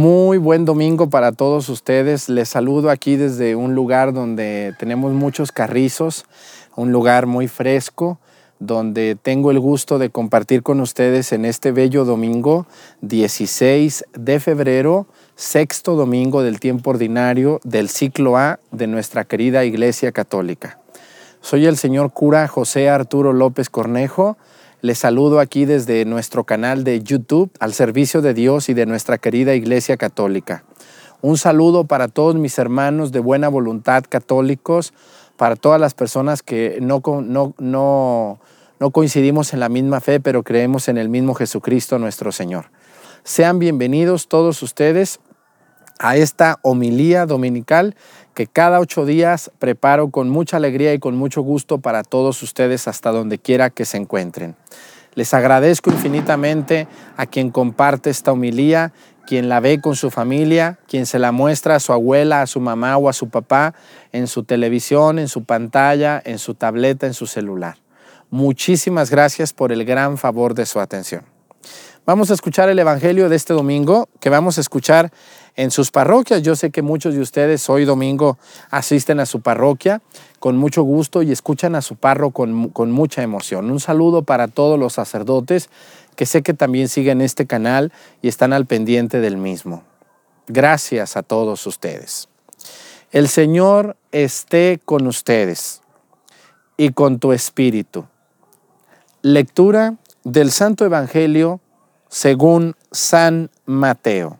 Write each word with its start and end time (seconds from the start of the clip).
Muy 0.00 0.38
buen 0.38 0.64
domingo 0.64 1.10
para 1.10 1.32
todos 1.32 1.68
ustedes. 1.68 2.30
Les 2.30 2.48
saludo 2.48 2.88
aquí 2.88 3.16
desde 3.16 3.54
un 3.54 3.74
lugar 3.74 4.14
donde 4.14 4.74
tenemos 4.78 5.12
muchos 5.12 5.52
carrizos, 5.52 6.24
un 6.74 6.90
lugar 6.90 7.26
muy 7.26 7.48
fresco, 7.48 8.18
donde 8.58 9.14
tengo 9.20 9.50
el 9.50 9.60
gusto 9.60 9.98
de 9.98 10.08
compartir 10.08 10.62
con 10.62 10.80
ustedes 10.80 11.32
en 11.32 11.44
este 11.44 11.70
bello 11.70 12.06
domingo 12.06 12.66
16 13.02 14.06
de 14.14 14.40
febrero, 14.40 15.06
sexto 15.36 15.96
domingo 15.96 16.42
del 16.42 16.60
tiempo 16.60 16.88
ordinario 16.92 17.60
del 17.62 17.90
ciclo 17.90 18.38
A 18.38 18.58
de 18.70 18.86
nuestra 18.86 19.26
querida 19.26 19.66
Iglesia 19.66 20.12
Católica. 20.12 20.78
Soy 21.42 21.66
el 21.66 21.76
señor 21.76 22.14
cura 22.14 22.48
José 22.48 22.88
Arturo 22.88 23.34
López 23.34 23.68
Cornejo 23.68 24.38
les 24.82 24.98
saludo 24.98 25.40
aquí 25.40 25.64
desde 25.66 26.04
nuestro 26.04 26.44
canal 26.44 26.84
de 26.84 27.02
YouTube 27.02 27.50
al 27.60 27.74
servicio 27.74 28.22
de 28.22 28.34
Dios 28.34 28.68
y 28.68 28.74
de 28.74 28.86
nuestra 28.86 29.18
querida 29.18 29.54
Iglesia 29.54 29.96
Católica. 29.96 30.64
Un 31.20 31.36
saludo 31.36 31.84
para 31.84 32.08
todos 32.08 32.34
mis 32.36 32.58
hermanos 32.58 33.12
de 33.12 33.20
buena 33.20 33.48
voluntad 33.48 34.04
católicos, 34.08 34.94
para 35.36 35.56
todas 35.56 35.80
las 35.80 35.92
personas 35.92 36.42
que 36.42 36.78
no, 36.80 37.02
no, 37.04 37.54
no, 37.58 38.40
no 38.78 38.90
coincidimos 38.90 39.52
en 39.52 39.60
la 39.60 39.68
misma 39.68 40.00
fe, 40.00 40.18
pero 40.18 40.42
creemos 40.42 40.88
en 40.88 40.96
el 40.96 41.10
mismo 41.10 41.34
Jesucristo 41.34 41.98
nuestro 41.98 42.32
Señor. 42.32 42.70
Sean 43.22 43.58
bienvenidos 43.58 44.28
todos 44.28 44.62
ustedes 44.62 45.20
a 45.98 46.16
esta 46.16 46.58
homilía 46.62 47.26
dominical 47.26 47.94
que 48.34 48.46
cada 48.46 48.80
ocho 48.80 49.04
días 49.04 49.50
preparo 49.58 50.10
con 50.10 50.28
mucha 50.28 50.56
alegría 50.56 50.94
y 50.94 50.98
con 50.98 51.16
mucho 51.16 51.42
gusto 51.42 51.78
para 51.78 52.02
todos 52.02 52.42
ustedes 52.42 52.88
hasta 52.88 53.10
donde 53.10 53.38
quiera 53.38 53.70
que 53.70 53.84
se 53.84 53.96
encuentren. 53.96 54.56
Les 55.14 55.34
agradezco 55.34 55.90
infinitamente 55.90 56.86
a 57.16 57.26
quien 57.26 57.50
comparte 57.50 58.10
esta 58.10 58.32
homilía, 58.32 58.92
quien 59.26 59.48
la 59.48 59.60
ve 59.60 59.80
con 59.80 59.96
su 59.96 60.10
familia, 60.10 60.78
quien 60.88 61.06
se 61.06 61.18
la 61.18 61.32
muestra 61.32 61.76
a 61.76 61.80
su 61.80 61.92
abuela, 61.92 62.42
a 62.42 62.46
su 62.46 62.60
mamá 62.60 62.96
o 62.96 63.08
a 63.08 63.12
su 63.12 63.28
papá 63.28 63.74
en 64.12 64.26
su 64.26 64.44
televisión, 64.44 65.18
en 65.18 65.28
su 65.28 65.44
pantalla, 65.44 66.22
en 66.24 66.38
su 66.38 66.54
tableta, 66.54 67.06
en 67.06 67.14
su 67.14 67.26
celular. 67.26 67.76
Muchísimas 68.30 69.10
gracias 69.10 69.52
por 69.52 69.72
el 69.72 69.84
gran 69.84 70.16
favor 70.16 70.54
de 70.54 70.66
su 70.66 70.78
atención. 70.78 71.24
Vamos 72.06 72.30
a 72.30 72.34
escuchar 72.34 72.68
el 72.68 72.78
Evangelio 72.78 73.28
de 73.28 73.36
este 73.36 73.52
domingo, 73.52 74.08
que 74.20 74.30
vamos 74.30 74.58
a 74.58 74.60
escuchar 74.60 75.12
en 75.56 75.70
sus 75.70 75.90
parroquias. 75.90 76.42
Yo 76.42 76.56
sé 76.56 76.70
que 76.70 76.82
muchos 76.82 77.14
de 77.14 77.20
ustedes 77.20 77.68
hoy 77.68 77.84
domingo 77.84 78.38
asisten 78.70 79.20
a 79.20 79.26
su 79.26 79.40
parroquia 79.40 80.02
con 80.38 80.56
mucho 80.56 80.82
gusto 80.82 81.22
y 81.22 81.32
escuchan 81.32 81.74
a 81.74 81.82
su 81.82 81.96
parro 81.96 82.30
con, 82.30 82.70
con 82.70 82.90
mucha 82.90 83.22
emoción. 83.22 83.70
Un 83.70 83.80
saludo 83.80 84.22
para 84.22 84.48
todos 84.48 84.78
los 84.78 84.94
sacerdotes 84.94 85.70
que 86.16 86.26
sé 86.26 86.42
que 86.42 86.54
también 86.54 86.88
siguen 86.88 87.20
este 87.20 87.46
canal 87.46 87.92
y 88.22 88.28
están 88.28 88.52
al 88.52 88.66
pendiente 88.66 89.20
del 89.20 89.36
mismo. 89.36 89.84
Gracias 90.46 91.16
a 91.16 91.22
todos 91.22 91.66
ustedes. 91.66 92.28
El 93.12 93.28
Señor 93.28 93.96
esté 94.12 94.80
con 94.84 95.06
ustedes 95.06 95.82
y 96.76 96.90
con 96.90 97.18
tu 97.18 97.32
espíritu. 97.32 98.06
Lectura 99.22 99.96
del 100.24 100.50
Santo 100.50 100.84
Evangelio 100.84 101.60
según 102.08 102.74
San 102.90 103.50
Mateo. 103.66 104.39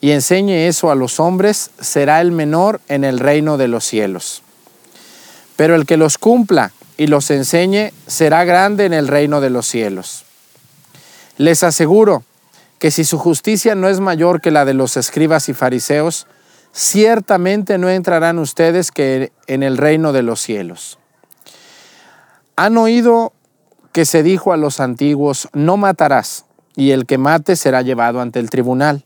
y 0.00 0.10
enseñe 0.10 0.66
eso 0.68 0.90
a 0.90 0.94
los 0.94 1.20
hombres, 1.20 1.70
será 1.80 2.20
el 2.20 2.32
menor 2.32 2.80
en 2.88 3.04
el 3.04 3.18
reino 3.18 3.56
de 3.56 3.68
los 3.68 3.84
cielos. 3.84 4.42
Pero 5.56 5.74
el 5.74 5.86
que 5.86 5.96
los 5.96 6.18
cumpla 6.18 6.72
y 6.96 7.06
los 7.06 7.30
enseñe, 7.30 7.92
será 8.06 8.44
grande 8.44 8.84
en 8.84 8.92
el 8.92 9.08
reino 9.08 9.40
de 9.40 9.50
los 9.50 9.66
cielos. 9.66 10.24
Les 11.38 11.62
aseguro 11.62 12.24
que 12.78 12.90
si 12.90 13.04
su 13.04 13.18
justicia 13.18 13.74
no 13.74 13.88
es 13.88 14.00
mayor 14.00 14.40
que 14.40 14.50
la 14.50 14.64
de 14.64 14.74
los 14.74 14.96
escribas 14.96 15.48
y 15.48 15.54
fariseos, 15.54 16.26
ciertamente 16.72 17.78
no 17.78 17.88
entrarán 17.88 18.38
ustedes 18.38 18.90
que 18.90 19.32
en 19.46 19.62
el 19.62 19.78
reino 19.78 20.12
de 20.12 20.22
los 20.22 20.40
cielos. 20.40 20.98
Han 22.56 22.76
oído 22.76 23.32
que 23.92 24.04
se 24.04 24.22
dijo 24.22 24.52
a 24.52 24.58
los 24.58 24.80
antiguos, 24.80 25.48
no 25.54 25.78
matarás, 25.78 26.44
y 26.74 26.90
el 26.90 27.06
que 27.06 27.16
mate 27.16 27.56
será 27.56 27.80
llevado 27.80 28.20
ante 28.20 28.40
el 28.40 28.50
tribunal. 28.50 29.05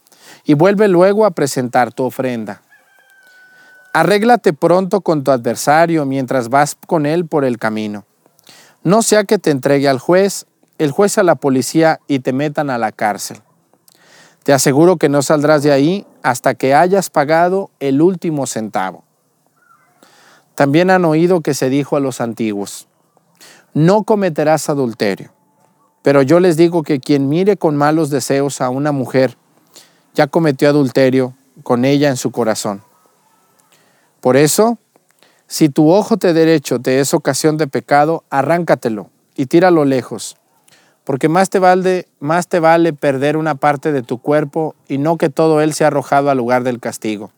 y 0.45 0.53
vuelve 0.53 0.87
luego 0.87 1.25
a 1.25 1.31
presentar 1.31 1.93
tu 1.93 2.03
ofrenda. 2.03 2.61
Arréglate 3.93 4.53
pronto 4.53 5.01
con 5.01 5.23
tu 5.23 5.31
adversario 5.31 6.05
mientras 6.05 6.49
vas 6.49 6.77
con 6.87 7.05
él 7.05 7.25
por 7.25 7.43
el 7.43 7.57
camino. 7.57 8.05
No 8.83 9.01
sea 9.01 9.25
que 9.25 9.37
te 9.37 9.51
entregue 9.51 9.89
al 9.89 9.99
juez, 9.99 10.45
el 10.77 10.91
juez 10.91 11.17
a 11.17 11.23
la 11.23 11.35
policía 11.35 11.99
y 12.07 12.19
te 12.19 12.33
metan 12.33 12.69
a 12.69 12.77
la 12.77 12.91
cárcel. 12.91 13.41
Te 14.43 14.53
aseguro 14.53 14.97
que 14.97 15.09
no 15.09 15.21
saldrás 15.21 15.61
de 15.61 15.71
ahí 15.71 16.07
hasta 16.23 16.55
que 16.55 16.73
hayas 16.73 17.09
pagado 17.09 17.69
el 17.79 18.01
último 18.01 18.47
centavo. 18.47 19.03
También 20.55 20.89
han 20.89 21.05
oído 21.05 21.41
que 21.41 21.53
se 21.53 21.69
dijo 21.69 21.95
a 21.95 21.99
los 21.99 22.21
antiguos, 22.21 22.87
no 23.73 24.03
cometerás 24.03 24.69
adulterio. 24.69 25.31
Pero 26.01 26.23
yo 26.23 26.39
les 26.39 26.57
digo 26.57 26.83
que 26.83 26.99
quien 26.99 27.29
mire 27.29 27.57
con 27.57 27.75
malos 27.75 28.09
deseos 28.09 28.61
a 28.61 28.69
una 28.69 28.91
mujer 28.91 29.37
ya 30.13 30.27
cometió 30.27 30.69
adulterio 30.69 31.33
con 31.63 31.85
ella 31.85 32.09
en 32.09 32.17
su 32.17 32.31
corazón. 32.31 32.81
Por 34.19 34.37
eso, 34.37 34.77
si 35.47 35.69
tu 35.69 35.91
ojo 35.91 36.17
te 36.17 36.33
derecho 36.33 36.79
te 36.79 36.99
es 36.99 37.13
ocasión 37.13 37.57
de 37.57 37.67
pecado, 37.67 38.23
arráncatelo 38.29 39.09
y 39.35 39.47
tíralo 39.47 39.85
lejos, 39.85 40.37
porque 41.03 41.27
más 41.27 41.49
te 41.49 41.59
vale, 41.59 42.07
más 42.19 42.47
te 42.47 42.59
vale 42.59 42.93
perder 42.93 43.35
una 43.35 43.55
parte 43.55 43.91
de 43.91 44.03
tu 44.03 44.19
cuerpo 44.19 44.75
y 44.87 44.97
no 44.97 45.17
que 45.17 45.29
todo 45.29 45.61
él 45.61 45.73
sea 45.73 45.87
arrojado 45.87 46.29
al 46.29 46.37
lugar 46.37 46.63
del 46.63 46.79
castigo. 46.79 47.31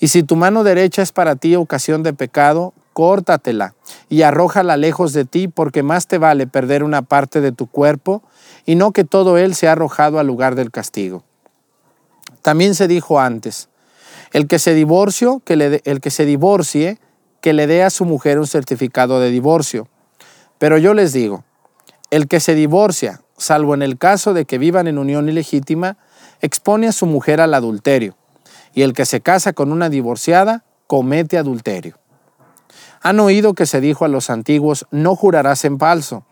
Y 0.00 0.08
si 0.08 0.22
tu 0.22 0.36
mano 0.36 0.64
derecha 0.64 1.02
es 1.02 1.12
para 1.12 1.36
ti 1.36 1.54
ocasión 1.56 2.02
de 2.02 2.12
pecado, 2.12 2.74
córtatela 2.92 3.74
y 4.08 4.22
arrójala 4.22 4.76
lejos 4.76 5.12
de 5.12 5.24
ti, 5.24 5.48
porque 5.48 5.82
más 5.82 6.06
te 6.06 6.18
vale 6.18 6.46
perder 6.46 6.82
una 6.82 7.02
parte 7.02 7.40
de 7.40 7.52
tu 7.52 7.66
cuerpo 7.66 8.22
y 8.66 8.74
no 8.74 8.92
que 8.92 9.04
todo 9.04 9.38
él 9.38 9.54
sea 9.54 9.72
arrojado 9.72 10.18
al 10.18 10.26
lugar 10.26 10.54
del 10.54 10.70
castigo. 10.70 11.22
También 12.44 12.74
se 12.74 12.88
dijo 12.88 13.20
antes, 13.20 13.70
el 14.34 14.48
que 14.48 14.58
se 14.58 14.74
que 15.46 15.56
le 15.56 15.80
el 15.86 16.00
que 16.02 16.10
se 16.10 16.26
divorcie, 16.26 16.98
que 17.40 17.54
le 17.54 17.66
dé 17.66 17.82
a 17.82 17.88
su 17.88 18.04
mujer 18.04 18.38
un 18.38 18.46
certificado 18.46 19.18
de 19.18 19.30
divorcio. 19.30 19.88
Pero 20.58 20.76
yo 20.76 20.92
les 20.92 21.14
digo, 21.14 21.42
el 22.10 22.28
que 22.28 22.40
se 22.40 22.54
divorcia, 22.54 23.22
salvo 23.38 23.72
en 23.72 23.80
el 23.80 23.96
caso 23.96 24.34
de 24.34 24.44
que 24.44 24.58
vivan 24.58 24.88
en 24.88 24.98
unión 24.98 25.26
ilegítima, 25.26 25.96
expone 26.42 26.86
a 26.86 26.92
su 26.92 27.06
mujer 27.06 27.40
al 27.40 27.54
adulterio, 27.54 28.14
y 28.74 28.82
el 28.82 28.92
que 28.92 29.06
se 29.06 29.22
casa 29.22 29.54
con 29.54 29.72
una 29.72 29.88
divorciada, 29.88 30.64
comete 30.86 31.38
adulterio. 31.38 31.98
Han 33.00 33.20
oído 33.20 33.54
que 33.54 33.64
se 33.64 33.80
dijo 33.80 34.04
a 34.04 34.08
los 34.08 34.28
antiguos, 34.28 34.84
no 34.90 35.16
jurarás 35.16 35.64
en 35.64 35.78
falso, 35.78 36.26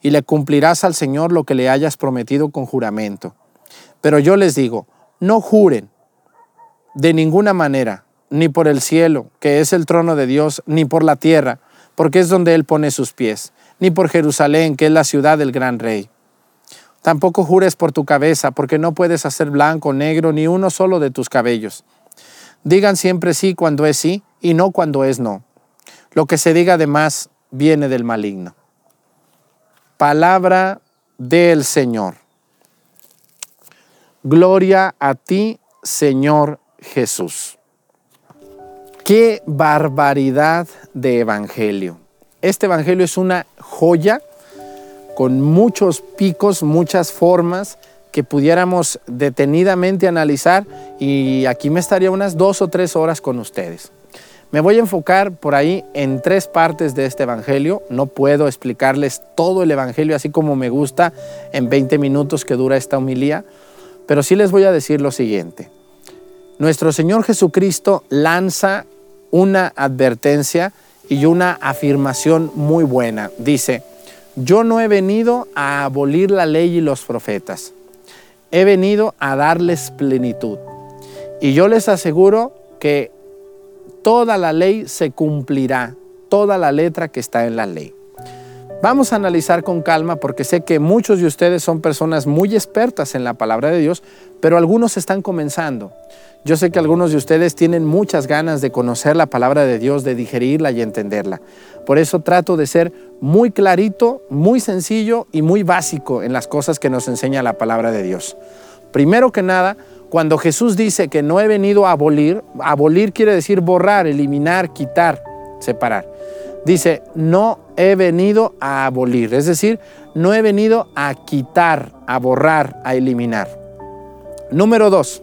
y 0.00 0.08
le 0.08 0.22
cumplirás 0.22 0.84
al 0.84 0.94
Señor 0.94 1.32
lo 1.32 1.44
que 1.44 1.54
le 1.54 1.68
hayas 1.68 1.98
prometido 1.98 2.48
con 2.48 2.64
juramento. 2.64 3.34
Pero 4.00 4.18
yo 4.18 4.36
les 4.36 4.54
digo, 4.54 4.86
no 5.20 5.40
juren 5.40 5.90
de 6.94 7.14
ninguna 7.14 7.52
manera, 7.52 8.04
ni 8.30 8.48
por 8.48 8.66
el 8.68 8.80
cielo, 8.80 9.26
que 9.38 9.60
es 9.60 9.72
el 9.72 9.86
trono 9.86 10.16
de 10.16 10.26
Dios, 10.26 10.62
ni 10.66 10.84
por 10.84 11.04
la 11.04 11.16
tierra, 11.16 11.60
porque 11.94 12.20
es 12.20 12.28
donde 12.28 12.54
Él 12.54 12.64
pone 12.64 12.90
sus 12.90 13.12
pies, 13.12 13.52
ni 13.78 13.90
por 13.90 14.08
Jerusalén, 14.08 14.76
que 14.76 14.86
es 14.86 14.92
la 14.92 15.04
ciudad 15.04 15.38
del 15.38 15.52
gran 15.52 15.78
rey. 15.78 16.08
Tampoco 17.02 17.44
jures 17.44 17.76
por 17.76 17.92
tu 17.92 18.04
cabeza, 18.04 18.50
porque 18.50 18.78
no 18.78 18.92
puedes 18.92 19.24
hacer 19.24 19.50
blanco, 19.50 19.92
negro, 19.92 20.32
ni 20.32 20.46
uno 20.46 20.70
solo 20.70 21.00
de 21.00 21.10
tus 21.10 21.28
cabellos. 21.28 21.84
Digan 22.62 22.96
siempre 22.96 23.34
sí 23.34 23.54
cuando 23.54 23.86
es 23.86 23.96
sí 23.96 24.22
y 24.40 24.54
no 24.54 24.70
cuando 24.70 25.04
es 25.04 25.18
no. 25.18 25.42
Lo 26.12 26.26
que 26.26 26.38
se 26.38 26.52
diga 26.52 26.76
de 26.76 26.86
más 26.86 27.30
viene 27.50 27.88
del 27.88 28.04
maligno. 28.04 28.54
Palabra 29.96 30.80
del 31.18 31.64
Señor. 31.64 32.19
Gloria 34.22 34.94
a 34.98 35.14
ti, 35.14 35.60
Señor 35.82 36.60
Jesús. 36.78 37.58
Qué 39.02 39.42
barbaridad 39.46 40.68
de 40.92 41.20
evangelio. 41.20 41.96
Este 42.42 42.66
evangelio 42.66 43.06
es 43.06 43.16
una 43.16 43.46
joya 43.58 44.20
con 45.16 45.40
muchos 45.40 46.02
picos, 46.02 46.62
muchas 46.62 47.12
formas 47.12 47.78
que 48.12 48.22
pudiéramos 48.22 49.00
detenidamente 49.06 50.06
analizar 50.06 50.66
y 50.98 51.46
aquí 51.46 51.70
me 51.70 51.80
estaría 51.80 52.10
unas 52.10 52.36
dos 52.36 52.60
o 52.60 52.68
tres 52.68 52.96
horas 52.96 53.22
con 53.22 53.38
ustedes. 53.38 53.90
Me 54.50 54.60
voy 54.60 54.76
a 54.76 54.80
enfocar 54.80 55.32
por 55.32 55.54
ahí 55.54 55.84
en 55.94 56.20
tres 56.20 56.48
partes 56.48 56.96
de 56.96 57.06
este 57.06 57.22
Evangelio. 57.22 57.84
No 57.88 58.06
puedo 58.06 58.48
explicarles 58.48 59.22
todo 59.36 59.62
el 59.62 59.70
Evangelio 59.70 60.16
así 60.16 60.28
como 60.30 60.56
me 60.56 60.68
gusta 60.70 61.12
en 61.52 61.68
20 61.70 61.98
minutos 61.98 62.44
que 62.44 62.54
dura 62.54 62.76
esta 62.76 62.98
homilía, 62.98 63.44
pero 64.06 64.22
sí 64.22 64.36
les 64.36 64.50
voy 64.50 64.64
a 64.64 64.72
decir 64.72 65.00
lo 65.00 65.10
siguiente. 65.10 65.70
Nuestro 66.58 66.92
Señor 66.92 67.24
Jesucristo 67.24 68.04
lanza 68.08 68.84
una 69.30 69.72
advertencia 69.76 70.72
y 71.08 71.24
una 71.24 71.52
afirmación 71.60 72.50
muy 72.54 72.84
buena. 72.84 73.30
Dice, 73.38 73.82
yo 74.36 74.64
no 74.64 74.80
he 74.80 74.88
venido 74.88 75.48
a 75.54 75.84
abolir 75.84 76.30
la 76.30 76.46
ley 76.46 76.76
y 76.76 76.80
los 76.80 77.04
profetas, 77.04 77.72
he 78.50 78.64
venido 78.64 79.14
a 79.18 79.36
darles 79.36 79.90
plenitud. 79.90 80.58
Y 81.40 81.54
yo 81.54 81.68
les 81.68 81.88
aseguro 81.88 82.52
que 82.78 83.10
toda 84.02 84.36
la 84.38 84.52
ley 84.52 84.86
se 84.86 85.10
cumplirá, 85.10 85.94
toda 86.28 86.58
la 86.58 86.72
letra 86.72 87.08
que 87.08 87.20
está 87.20 87.46
en 87.46 87.56
la 87.56 87.66
ley. 87.66 87.94
Vamos 88.82 89.12
a 89.12 89.16
analizar 89.16 89.62
con 89.62 89.82
calma 89.82 90.16
porque 90.16 90.42
sé 90.42 90.62
que 90.62 90.78
muchos 90.78 91.18
de 91.20 91.26
ustedes 91.26 91.62
son 91.62 91.82
personas 91.82 92.26
muy 92.26 92.54
expertas 92.54 93.14
en 93.14 93.24
la 93.24 93.34
palabra 93.34 93.70
de 93.70 93.78
Dios, 93.78 94.02
pero 94.40 94.56
algunos 94.56 94.96
están 94.96 95.20
comenzando. 95.20 95.92
Yo 96.46 96.56
sé 96.56 96.70
que 96.70 96.78
algunos 96.78 97.10
de 97.10 97.18
ustedes 97.18 97.54
tienen 97.54 97.84
muchas 97.84 98.26
ganas 98.26 98.62
de 98.62 98.72
conocer 98.72 99.16
la 99.16 99.26
palabra 99.26 99.66
de 99.66 99.78
Dios, 99.78 100.02
de 100.02 100.14
digerirla 100.14 100.70
y 100.70 100.80
entenderla. 100.80 101.42
Por 101.84 101.98
eso 101.98 102.20
trato 102.20 102.56
de 102.56 102.66
ser 102.66 102.90
muy 103.20 103.50
clarito, 103.50 104.22
muy 104.30 104.60
sencillo 104.60 105.26
y 105.30 105.42
muy 105.42 105.62
básico 105.62 106.22
en 106.22 106.32
las 106.32 106.48
cosas 106.48 106.78
que 106.78 106.88
nos 106.88 107.06
enseña 107.06 107.42
la 107.42 107.58
palabra 107.58 107.92
de 107.92 108.02
Dios. 108.02 108.38
Primero 108.92 109.30
que 109.30 109.42
nada, 109.42 109.76
cuando 110.08 110.38
Jesús 110.38 110.78
dice 110.78 111.08
que 111.08 111.22
no 111.22 111.38
he 111.38 111.48
venido 111.48 111.86
a 111.86 111.92
abolir, 111.92 112.42
abolir 112.60 113.12
quiere 113.12 113.34
decir 113.34 113.60
borrar, 113.60 114.06
eliminar, 114.06 114.72
quitar, 114.72 115.22
separar. 115.60 116.06
Dice, 116.64 117.02
no 117.14 117.58
he 117.76 117.94
venido 117.94 118.54
a 118.60 118.86
abolir, 118.86 119.32
es 119.32 119.46
decir, 119.46 119.80
no 120.14 120.34
he 120.34 120.42
venido 120.42 120.88
a 120.94 121.14
quitar, 121.14 121.92
a 122.06 122.18
borrar, 122.18 122.80
a 122.84 122.94
eliminar. 122.94 123.48
Número 124.50 124.90
dos, 124.90 125.22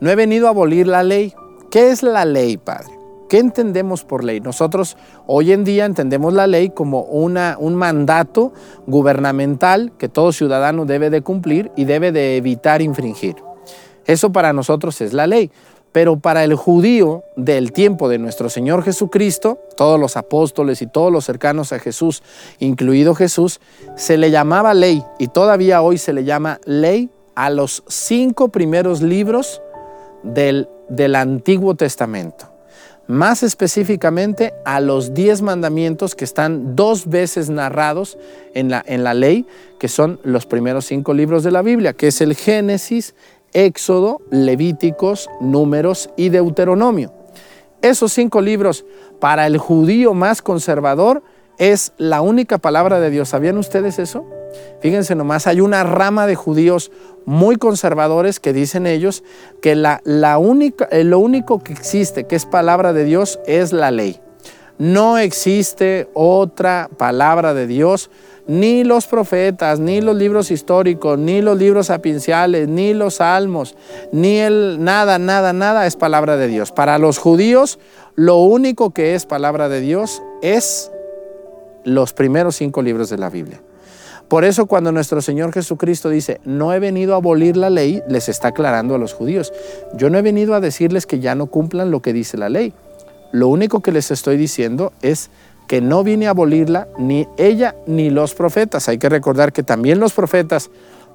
no 0.00 0.10
he 0.10 0.16
venido 0.16 0.46
a 0.46 0.50
abolir 0.50 0.88
la 0.88 1.02
ley. 1.02 1.32
¿Qué 1.70 1.90
es 1.90 2.02
la 2.02 2.24
ley, 2.24 2.56
Padre? 2.56 2.90
¿Qué 3.28 3.38
entendemos 3.38 4.04
por 4.04 4.24
ley? 4.24 4.40
Nosotros 4.40 4.96
hoy 5.26 5.52
en 5.52 5.64
día 5.64 5.86
entendemos 5.86 6.34
la 6.34 6.46
ley 6.46 6.70
como 6.70 7.02
una, 7.02 7.56
un 7.58 7.76
mandato 7.76 8.52
gubernamental 8.86 9.92
que 9.96 10.08
todo 10.08 10.32
ciudadano 10.32 10.84
debe 10.84 11.08
de 11.08 11.22
cumplir 11.22 11.70
y 11.76 11.84
debe 11.84 12.12
de 12.12 12.36
evitar 12.36 12.82
infringir. 12.82 13.36
Eso 14.04 14.32
para 14.32 14.52
nosotros 14.52 15.00
es 15.00 15.12
la 15.12 15.26
ley. 15.26 15.50
Pero 15.92 16.18
para 16.18 16.42
el 16.42 16.54
judío 16.54 17.22
del 17.36 17.72
tiempo 17.72 18.08
de 18.08 18.18
nuestro 18.18 18.48
Señor 18.48 18.82
Jesucristo, 18.82 19.58
todos 19.76 20.00
los 20.00 20.16
apóstoles 20.16 20.80
y 20.80 20.86
todos 20.86 21.12
los 21.12 21.26
cercanos 21.26 21.72
a 21.72 21.78
Jesús, 21.78 22.22
incluido 22.58 23.14
Jesús, 23.14 23.60
se 23.96 24.16
le 24.16 24.30
llamaba 24.30 24.72
ley 24.72 25.04
y 25.18 25.28
todavía 25.28 25.82
hoy 25.82 25.98
se 25.98 26.14
le 26.14 26.24
llama 26.24 26.60
ley 26.64 27.10
a 27.34 27.50
los 27.50 27.82
cinco 27.88 28.48
primeros 28.48 29.02
libros 29.02 29.60
del, 30.22 30.68
del 30.88 31.14
Antiguo 31.14 31.74
Testamento. 31.74 32.48
Más 33.08 33.42
específicamente 33.42 34.54
a 34.64 34.80
los 34.80 35.12
diez 35.12 35.42
mandamientos 35.42 36.14
que 36.14 36.24
están 36.24 36.76
dos 36.76 37.08
veces 37.08 37.50
narrados 37.50 38.16
en 38.54 38.70
la, 38.70 38.82
en 38.86 39.02
la 39.02 39.12
ley, 39.12 39.46
que 39.78 39.88
son 39.88 40.20
los 40.22 40.46
primeros 40.46 40.86
cinco 40.86 41.12
libros 41.12 41.42
de 41.42 41.50
la 41.50 41.62
Biblia, 41.62 41.92
que 41.92 42.06
es 42.06 42.20
el 42.20 42.34
Génesis, 42.34 43.14
Éxodo, 43.52 44.20
Levíticos, 44.30 45.28
Números 45.40 46.10
y 46.16 46.28
Deuteronomio. 46.28 47.12
Esos 47.82 48.12
cinco 48.12 48.40
libros 48.40 48.84
para 49.20 49.46
el 49.46 49.58
judío 49.58 50.14
más 50.14 50.42
conservador 50.42 51.22
es 51.58 51.92
la 51.96 52.20
única 52.20 52.58
palabra 52.58 53.00
de 53.00 53.10
Dios. 53.10 53.28
¿Sabían 53.28 53.58
ustedes 53.58 53.98
eso? 53.98 54.24
Fíjense 54.80 55.14
nomás, 55.14 55.46
hay 55.46 55.60
una 55.60 55.82
rama 55.84 56.26
de 56.26 56.34
judíos 56.34 56.90
muy 57.24 57.56
conservadores 57.56 58.40
que 58.40 58.52
dicen 58.52 58.86
ellos 58.86 59.22
que 59.60 59.74
la, 59.74 60.00
la 60.04 60.38
única, 60.38 60.86
eh, 60.90 61.04
lo 61.04 61.18
único 61.18 61.62
que 61.62 61.72
existe, 61.72 62.24
que 62.24 62.36
es 62.36 62.46
palabra 62.46 62.92
de 62.92 63.04
Dios, 63.04 63.40
es 63.46 63.72
la 63.72 63.90
ley. 63.90 64.20
No 64.78 65.18
existe 65.18 66.08
otra 66.14 66.90
palabra 66.98 67.54
de 67.54 67.66
Dios, 67.66 68.10
ni 68.46 68.84
los 68.84 69.06
profetas, 69.06 69.78
ni 69.78 70.00
los 70.00 70.16
libros 70.16 70.50
históricos, 70.50 71.18
ni 71.18 71.42
los 71.42 71.58
libros 71.58 71.86
sapienciales, 71.86 72.68
ni 72.68 72.94
los 72.94 73.14
salmos, 73.14 73.76
ni 74.10 74.38
el 74.38 74.82
nada, 74.82 75.18
nada, 75.18 75.52
nada 75.52 75.86
es 75.86 75.96
palabra 75.96 76.36
de 76.36 76.48
Dios. 76.48 76.72
Para 76.72 76.98
los 76.98 77.18
judíos, 77.18 77.78
lo 78.14 78.38
único 78.38 78.90
que 78.90 79.14
es 79.14 79.26
palabra 79.26 79.68
de 79.68 79.80
Dios 79.80 80.22
es 80.42 80.90
los 81.84 82.12
primeros 82.12 82.56
cinco 82.56 82.82
libros 82.82 83.10
de 83.10 83.18
la 83.18 83.30
Biblia. 83.30 83.60
Por 84.28 84.44
eso 84.44 84.64
cuando 84.64 84.92
nuestro 84.92 85.20
Señor 85.20 85.52
Jesucristo 85.52 86.08
dice, 86.08 86.40
no 86.44 86.72
he 86.72 86.78
venido 86.78 87.12
a 87.12 87.18
abolir 87.18 87.56
la 87.56 87.68
ley, 87.68 88.02
les 88.08 88.30
está 88.30 88.48
aclarando 88.48 88.94
a 88.94 88.98
los 88.98 89.12
judíos. 89.12 89.52
Yo 89.94 90.08
no 90.08 90.16
he 90.16 90.22
venido 90.22 90.54
a 90.54 90.60
decirles 90.60 91.06
que 91.06 91.20
ya 91.20 91.34
no 91.34 91.46
cumplan 91.46 91.90
lo 91.90 92.00
que 92.00 92.14
dice 92.14 92.38
la 92.38 92.48
ley. 92.48 92.72
Lo 93.30 93.48
único 93.48 93.80
que 93.80 93.92
les 93.92 94.10
estoy 94.10 94.38
diciendo 94.38 94.92
es 95.02 95.30
que 95.72 95.80
no 95.80 96.04
vine 96.04 96.26
a 96.26 96.30
abolirla 96.32 96.88
ni 96.98 97.26
ella 97.38 97.74
ni 97.86 98.10
los 98.10 98.34
profetas. 98.34 98.90
Hay 98.90 98.98
que 98.98 99.08
recordar 99.08 99.54
que 99.54 99.62
también 99.62 100.00
los 100.00 100.12
profetas 100.12 100.70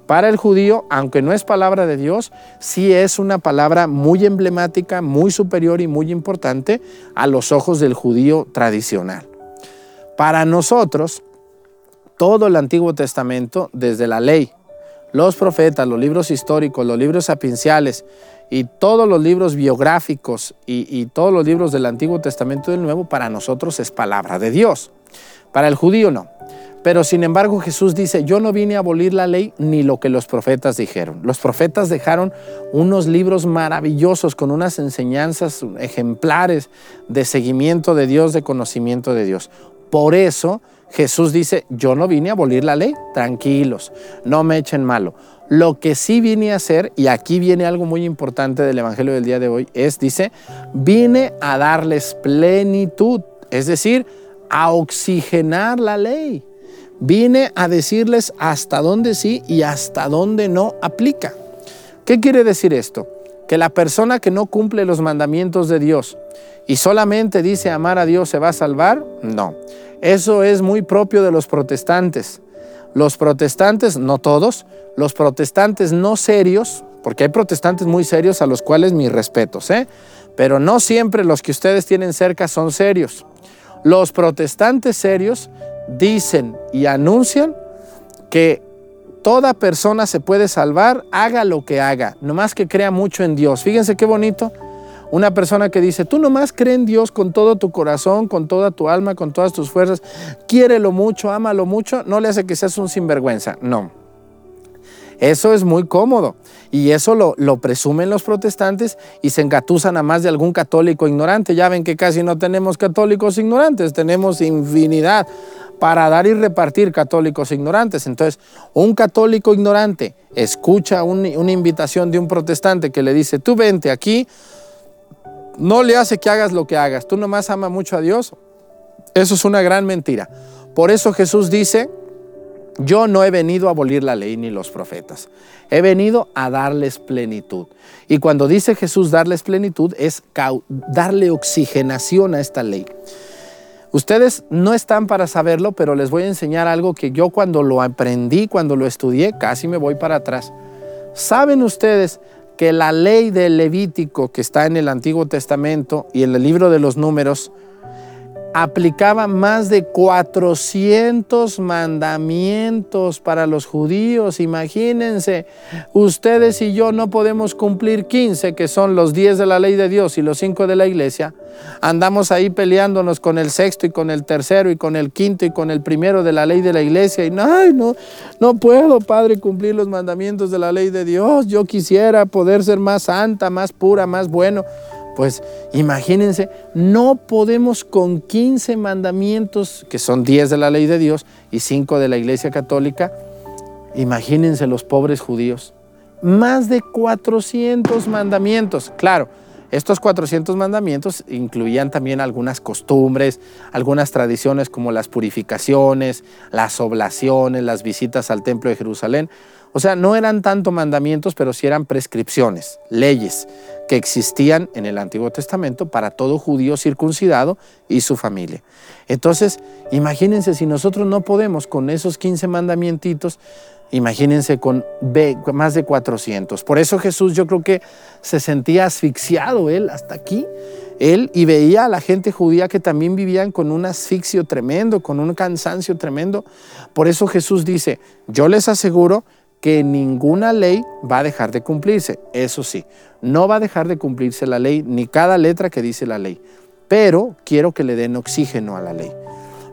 para 0.08 0.28
el 0.28 0.36
judío, 0.36 0.84
aunque 0.90 1.22
no 1.22 1.32
es 1.32 1.44
palabra 1.44 1.86
de 1.86 1.96
Dios, 1.96 2.32
sí 2.58 2.92
es 2.92 3.20
una 3.20 3.38
palabra 3.38 3.86
muy 3.86 4.26
emblemática, 4.26 5.00
muy 5.00 5.30
superior 5.30 5.80
y 5.80 5.86
muy 5.86 6.10
importante 6.10 6.82
a 7.14 7.28
los 7.28 7.52
ojos 7.52 7.78
del 7.78 7.94
judío 7.94 8.48
tradicional. 8.50 9.28
Para 10.16 10.44
nosotros, 10.44 11.22
todo 12.16 12.48
el 12.48 12.56
Antiguo 12.56 12.96
Testamento, 12.96 13.70
desde 13.72 14.08
la 14.08 14.18
ley, 14.18 14.50
los 15.12 15.36
profetas, 15.36 15.86
los 15.86 15.98
libros 15.98 16.30
históricos, 16.30 16.86
los 16.86 16.98
libros 16.98 17.26
sapienciales 17.26 18.04
y 18.50 18.64
todos 18.64 19.08
los 19.08 19.22
libros 19.22 19.54
biográficos 19.54 20.54
y, 20.66 21.06
todos 21.06 21.32
los 21.32 21.46
libros 21.46 21.72
del 21.72 21.86
Antiguo 21.86 22.20
Testamento 22.20 22.70
y 22.70 22.74
del 22.74 22.82
Nuevo, 22.82 23.08
para 23.08 23.28
nosotros 23.28 23.80
es 23.80 23.90
palabra 23.90 24.38
de 24.38 24.50
Dios. 24.50 24.90
Para 25.52 25.68
el 25.68 25.74
judío 25.74 26.10
no. 26.10 26.28
Pero 26.82 27.04
sin 27.04 27.24
embargo 27.24 27.58
Jesús 27.58 27.94
dice, 27.94 28.24
yo 28.24 28.40
no 28.40 28.52
vine 28.52 28.76
a 28.76 28.78
abolir 28.78 29.12
la 29.12 29.26
ley 29.26 29.52
ni 29.58 29.82
lo 29.82 29.98
que 29.98 30.08
los 30.08 30.26
profetas 30.26 30.76
dijeron. 30.76 31.20
Los 31.24 31.38
profetas 31.38 31.88
dejaron 31.88 32.32
unos 32.72 33.06
libros 33.06 33.46
maravillosos 33.46 34.36
con 34.36 34.50
unas 34.50 34.78
enseñanzas 34.78 35.64
ejemplares 35.78 36.70
de 37.08 37.24
seguimiento 37.24 37.94
de 37.94 38.06
Dios, 38.06 38.32
de 38.32 38.42
conocimiento 38.42 39.12
de 39.12 39.24
Dios. 39.24 39.50
Por 39.90 40.14
eso 40.14 40.62
Jesús 40.90 41.32
dice, 41.32 41.64
yo 41.68 41.94
no 41.94 42.08
vine 42.08 42.30
a 42.30 42.32
abolir 42.32 42.64
la 42.64 42.76
ley, 42.76 42.94
tranquilos, 43.14 43.92
no 44.24 44.42
me 44.44 44.56
echen 44.58 44.84
malo. 44.84 45.14
Lo 45.48 45.80
que 45.80 45.94
sí 45.94 46.20
vine 46.20 46.52
a 46.52 46.56
hacer, 46.56 46.92
y 46.96 47.06
aquí 47.06 47.38
viene 47.38 47.64
algo 47.64 47.86
muy 47.86 48.04
importante 48.04 48.62
del 48.62 48.78
Evangelio 48.78 49.14
del 49.14 49.24
día 49.24 49.38
de 49.38 49.48
hoy, 49.48 49.66
es, 49.74 49.98
dice, 49.98 50.30
vine 50.74 51.32
a 51.40 51.56
darles 51.56 52.14
plenitud, 52.22 53.22
es 53.50 53.66
decir, 53.66 54.06
a 54.50 54.72
oxigenar 54.72 55.80
la 55.80 55.96
ley. 55.96 56.44
Vine 57.00 57.52
a 57.54 57.68
decirles 57.68 58.32
hasta 58.38 58.80
dónde 58.80 59.14
sí 59.14 59.42
y 59.46 59.62
hasta 59.62 60.08
dónde 60.08 60.48
no 60.48 60.74
aplica. 60.82 61.32
¿Qué 62.04 62.20
quiere 62.20 62.42
decir 62.44 62.74
esto? 62.74 63.06
Que 63.48 63.58
la 63.58 63.70
persona 63.70 64.18
que 64.18 64.30
no 64.30 64.46
cumple 64.46 64.84
los 64.84 65.00
mandamientos 65.00 65.68
de 65.68 65.78
Dios 65.78 66.16
y 66.66 66.76
solamente 66.76 67.42
dice 67.42 67.70
amar 67.70 67.98
a 67.98 68.06
Dios 68.06 68.28
se 68.28 68.38
va 68.38 68.50
a 68.50 68.52
salvar, 68.52 69.02
no. 69.22 69.54
Eso 70.02 70.42
es 70.42 70.62
muy 70.62 70.82
propio 70.82 71.22
de 71.22 71.32
los 71.32 71.46
protestantes. 71.46 72.42
Los 72.94 73.16
protestantes, 73.16 73.96
no 73.96 74.18
todos, 74.18 74.66
los 74.96 75.14
protestantes 75.14 75.92
no 75.92 76.16
serios, 76.16 76.84
porque 77.02 77.24
hay 77.24 77.30
protestantes 77.30 77.86
muy 77.86 78.04
serios 78.04 78.42
a 78.42 78.46
los 78.46 78.60
cuales 78.60 78.92
mis 78.92 79.10
respetos, 79.10 79.70
¿eh? 79.70 79.88
pero 80.36 80.60
no 80.60 80.78
siempre 80.78 81.24
los 81.24 81.42
que 81.42 81.50
ustedes 81.50 81.86
tienen 81.86 82.12
cerca 82.12 82.48
son 82.48 82.70
serios. 82.70 83.24
Los 83.82 84.12
protestantes 84.12 84.96
serios 84.96 85.50
dicen 85.88 86.56
y 86.72 86.86
anuncian 86.86 87.56
que 88.30 88.62
Toda 89.22 89.54
persona 89.54 90.06
se 90.06 90.20
puede 90.20 90.48
salvar, 90.48 91.04
haga 91.10 91.44
lo 91.44 91.64
que 91.64 91.80
haga, 91.80 92.16
nomás 92.20 92.54
que 92.54 92.68
crea 92.68 92.90
mucho 92.90 93.24
en 93.24 93.36
Dios. 93.36 93.62
Fíjense 93.62 93.96
qué 93.96 94.04
bonito. 94.04 94.52
Una 95.10 95.32
persona 95.32 95.70
que 95.70 95.80
dice, 95.80 96.04
tú 96.04 96.18
nomás 96.18 96.52
cree 96.52 96.74
en 96.74 96.84
Dios 96.84 97.10
con 97.10 97.32
todo 97.32 97.56
tu 97.56 97.70
corazón, 97.70 98.28
con 98.28 98.46
toda 98.46 98.70
tu 98.70 98.88
alma, 98.90 99.14
con 99.14 99.32
todas 99.32 99.54
tus 99.54 99.70
fuerzas, 99.70 100.02
quiérelo 100.46 100.92
mucho, 100.92 101.30
ámalo 101.30 101.64
mucho, 101.64 102.02
no 102.04 102.20
le 102.20 102.28
hace 102.28 102.44
que 102.44 102.54
seas 102.56 102.76
un 102.76 102.88
sinvergüenza. 102.88 103.56
No. 103.62 103.90
Eso 105.18 105.52
es 105.52 105.64
muy 105.64 105.84
cómodo 105.86 106.36
y 106.70 106.90
eso 106.90 107.16
lo, 107.16 107.34
lo, 107.38 107.56
presumen 107.56 108.08
los 108.08 108.22
protestantes 108.22 108.98
y 109.20 109.30
se 109.30 109.40
engatusan 109.40 109.96
a 109.96 110.02
más 110.04 110.22
de 110.22 110.28
algún 110.28 110.52
católico 110.52 111.08
ignorante. 111.08 111.56
Ya 111.56 111.68
ven 111.68 111.82
que 111.82 111.96
casi 111.96 112.22
no 112.22 112.38
tenemos 112.38 112.78
católicos 112.78 113.36
ignorantes, 113.36 113.92
tenemos 113.92 114.40
infinidad 114.40 115.26
para 115.78 116.08
dar 116.08 116.26
y 116.26 116.34
repartir 116.34 116.92
católicos 116.92 117.52
ignorantes. 117.52 118.06
Entonces, 118.06 118.40
un 118.74 118.94
católico 118.94 119.54
ignorante 119.54 120.14
escucha 120.34 121.02
una 121.02 121.52
invitación 121.52 122.10
de 122.10 122.18
un 122.18 122.28
protestante 122.28 122.90
que 122.90 123.02
le 123.02 123.14
dice, 123.14 123.38
tú 123.38 123.56
vente 123.56 123.90
aquí, 123.90 124.26
no 125.56 125.82
le 125.82 125.96
hace 125.96 126.18
que 126.18 126.30
hagas 126.30 126.52
lo 126.52 126.66
que 126.66 126.76
hagas, 126.76 127.06
tú 127.06 127.16
nomás 127.16 127.50
ama 127.50 127.68
mucho 127.68 127.96
a 127.96 128.00
Dios. 128.00 128.34
Eso 129.14 129.34
es 129.34 129.44
una 129.44 129.62
gran 129.62 129.86
mentira. 129.86 130.28
Por 130.74 130.90
eso 130.90 131.12
Jesús 131.12 131.50
dice, 131.50 131.90
yo 132.78 133.08
no 133.08 133.24
he 133.24 133.30
venido 133.30 133.66
a 133.66 133.70
abolir 133.72 134.04
la 134.04 134.14
ley 134.14 134.36
ni 134.36 134.50
los 134.50 134.70
profetas, 134.70 135.28
he 135.70 135.80
venido 135.80 136.28
a 136.34 136.50
darles 136.50 137.00
plenitud. 137.00 137.66
Y 138.06 138.18
cuando 138.18 138.46
dice 138.46 138.76
Jesús 138.76 139.10
darles 139.10 139.42
plenitud 139.42 139.94
es 139.98 140.22
darle 140.68 141.30
oxigenación 141.30 142.34
a 142.34 142.40
esta 142.40 142.62
ley. 142.62 142.86
Ustedes 143.90 144.44
no 144.50 144.74
están 144.74 145.06
para 145.06 145.26
saberlo, 145.26 145.72
pero 145.72 145.94
les 145.94 146.10
voy 146.10 146.24
a 146.24 146.28
enseñar 146.28 146.68
algo 146.68 146.94
que 146.94 147.10
yo 147.10 147.30
cuando 147.30 147.62
lo 147.62 147.80
aprendí, 147.80 148.46
cuando 148.46 148.76
lo 148.76 148.86
estudié, 148.86 149.32
casi 149.38 149.66
me 149.66 149.78
voy 149.78 149.94
para 149.94 150.16
atrás. 150.16 150.52
¿Saben 151.14 151.62
ustedes 151.62 152.20
que 152.58 152.72
la 152.72 152.92
ley 152.92 153.30
del 153.30 153.56
Levítico 153.56 154.30
que 154.30 154.40
está 154.40 154.66
en 154.66 154.76
el 154.76 154.88
Antiguo 154.88 155.26
Testamento 155.26 156.06
y 156.12 156.24
en 156.24 156.34
el 156.34 156.42
libro 156.42 156.70
de 156.70 156.80
los 156.80 156.96
números 156.96 157.50
aplicaba 158.62 159.28
más 159.28 159.68
de 159.68 159.84
400 159.84 161.60
mandamientos 161.60 163.20
para 163.20 163.46
los 163.46 163.66
judíos. 163.66 164.40
Imagínense, 164.40 165.46
ustedes 165.92 166.60
y 166.62 166.72
yo 166.72 166.90
no 166.90 167.08
podemos 167.08 167.54
cumplir 167.54 168.06
15, 168.06 168.54
que 168.54 168.66
son 168.66 168.96
los 168.96 169.12
10 169.12 169.38
de 169.38 169.46
la 169.46 169.60
ley 169.60 169.76
de 169.76 169.88
Dios 169.88 170.18
y 170.18 170.22
los 170.22 170.38
5 170.38 170.66
de 170.66 170.74
la 170.74 170.86
iglesia. 170.88 171.34
Andamos 171.80 172.32
ahí 172.32 172.50
peleándonos 172.50 173.20
con 173.20 173.38
el 173.38 173.50
sexto 173.50 173.86
y 173.86 173.90
con 173.90 174.10
el 174.10 174.24
tercero 174.24 174.70
y 174.70 174.76
con 174.76 174.96
el 174.96 175.12
quinto 175.12 175.44
y 175.44 175.50
con 175.50 175.70
el 175.70 175.80
primero 175.80 176.24
de 176.24 176.32
la 176.32 176.44
ley 176.44 176.60
de 176.60 176.72
la 176.72 176.82
iglesia. 176.82 177.24
Y 177.24 177.30
no, 177.30 177.72
no, 177.72 177.94
no 178.40 178.54
puedo, 178.54 178.98
Padre, 179.00 179.38
cumplir 179.38 179.76
los 179.76 179.86
mandamientos 179.86 180.50
de 180.50 180.58
la 180.58 180.72
ley 180.72 180.90
de 180.90 181.04
Dios. 181.04 181.46
Yo 181.46 181.64
quisiera 181.64 182.26
poder 182.26 182.64
ser 182.64 182.78
más 182.78 183.04
santa, 183.04 183.50
más 183.50 183.72
pura, 183.72 184.06
más 184.06 184.28
bueno. 184.28 184.64
Pues 185.18 185.42
imagínense, 185.72 186.48
no 186.74 187.16
podemos 187.16 187.82
con 187.82 188.20
15 188.20 188.76
mandamientos, 188.76 189.84
que 189.90 189.98
son 189.98 190.22
10 190.22 190.48
de 190.48 190.56
la 190.58 190.70
ley 190.70 190.86
de 190.86 190.96
Dios 190.96 191.26
y 191.50 191.58
5 191.58 191.98
de 191.98 192.06
la 192.06 192.18
Iglesia 192.18 192.52
Católica, 192.52 193.10
imagínense 193.96 194.68
los 194.68 194.84
pobres 194.84 195.20
judíos. 195.20 195.74
Más 196.22 196.68
de 196.68 196.82
400 196.82 198.06
mandamientos. 198.06 198.92
Claro, 198.96 199.28
estos 199.72 199.98
400 199.98 200.54
mandamientos 200.54 201.24
incluían 201.26 201.90
también 201.90 202.20
algunas 202.20 202.60
costumbres, 202.60 203.40
algunas 203.72 204.12
tradiciones 204.12 204.70
como 204.70 204.92
las 204.92 205.08
purificaciones, 205.08 206.22
las 206.52 206.80
oblaciones, 206.80 207.64
las 207.64 207.82
visitas 207.82 208.30
al 208.30 208.44
templo 208.44 208.70
de 208.70 208.76
Jerusalén. 208.76 209.28
O 209.72 209.80
sea, 209.80 209.96
no 209.96 210.16
eran 210.16 210.42
tanto 210.42 210.72
mandamientos, 210.72 211.34
pero 211.34 211.52
sí 211.52 211.66
eran 211.66 211.84
prescripciones, 211.84 212.78
leyes 212.90 213.46
que 213.88 213.96
existían 213.96 214.68
en 214.74 214.86
el 214.86 214.98
Antiguo 214.98 215.30
Testamento 215.30 215.88
para 215.88 216.10
todo 216.10 216.38
judío 216.38 216.76
circuncidado 216.76 217.58
y 217.88 218.02
su 218.02 218.16
familia. 218.16 218.62
Entonces, 219.08 219.58
imagínense 219.90 220.54
si 220.54 220.66
nosotros 220.66 221.06
no 221.06 221.22
podemos 221.22 221.66
con 221.66 221.90
esos 221.90 222.18
15 222.18 222.46
mandamientos, 222.48 223.38
imagínense 223.90 224.58
con 224.58 224.84
más 225.52 225.74
de 225.74 225.84
400. 225.84 226.62
Por 226.64 226.78
eso 226.78 226.98
Jesús 226.98 227.34
yo 227.34 227.46
creo 227.46 227.62
que 227.62 227.82
se 228.20 228.40
sentía 228.40 228.86
asfixiado 228.86 229.70
él 229.70 229.90
hasta 229.90 230.14
aquí. 230.14 230.46
Él 231.00 231.30
y 231.32 231.44
veía 231.44 231.84
a 231.84 231.88
la 231.88 232.00
gente 232.00 232.32
judía 232.32 232.66
que 232.68 232.80
también 232.80 233.14
vivían 233.14 233.52
con 233.52 233.70
un 233.70 233.86
asfixio 233.86 234.44
tremendo, 234.44 235.00
con 235.00 235.20
un 235.20 235.32
cansancio 235.32 235.96
tremendo. 235.96 236.44
Por 236.92 237.06
eso 237.06 237.26
Jesús 237.26 237.64
dice, 237.64 238.00
yo 238.26 238.48
les 238.48 238.68
aseguro 238.68 239.24
que 239.60 239.82
ninguna 239.82 240.52
ley 240.52 240.82
va 241.10 241.18
a 241.18 241.22
dejar 241.22 241.50
de 241.50 241.62
cumplirse. 241.62 242.18
Eso 242.32 242.62
sí, 242.62 242.84
no 243.20 243.48
va 243.48 243.56
a 243.56 243.60
dejar 243.60 243.88
de 243.88 243.98
cumplirse 243.98 244.46
la 244.46 244.58
ley, 244.58 244.82
ni 244.82 245.06
cada 245.06 245.38
letra 245.38 245.70
que 245.70 245.82
dice 245.82 246.06
la 246.06 246.18
ley, 246.18 246.40
pero 246.86 247.36
quiero 247.44 247.72
que 247.72 247.84
le 247.84 247.96
den 247.96 248.16
oxígeno 248.16 248.76
a 248.76 248.80
la 248.80 248.92
ley. 248.92 249.12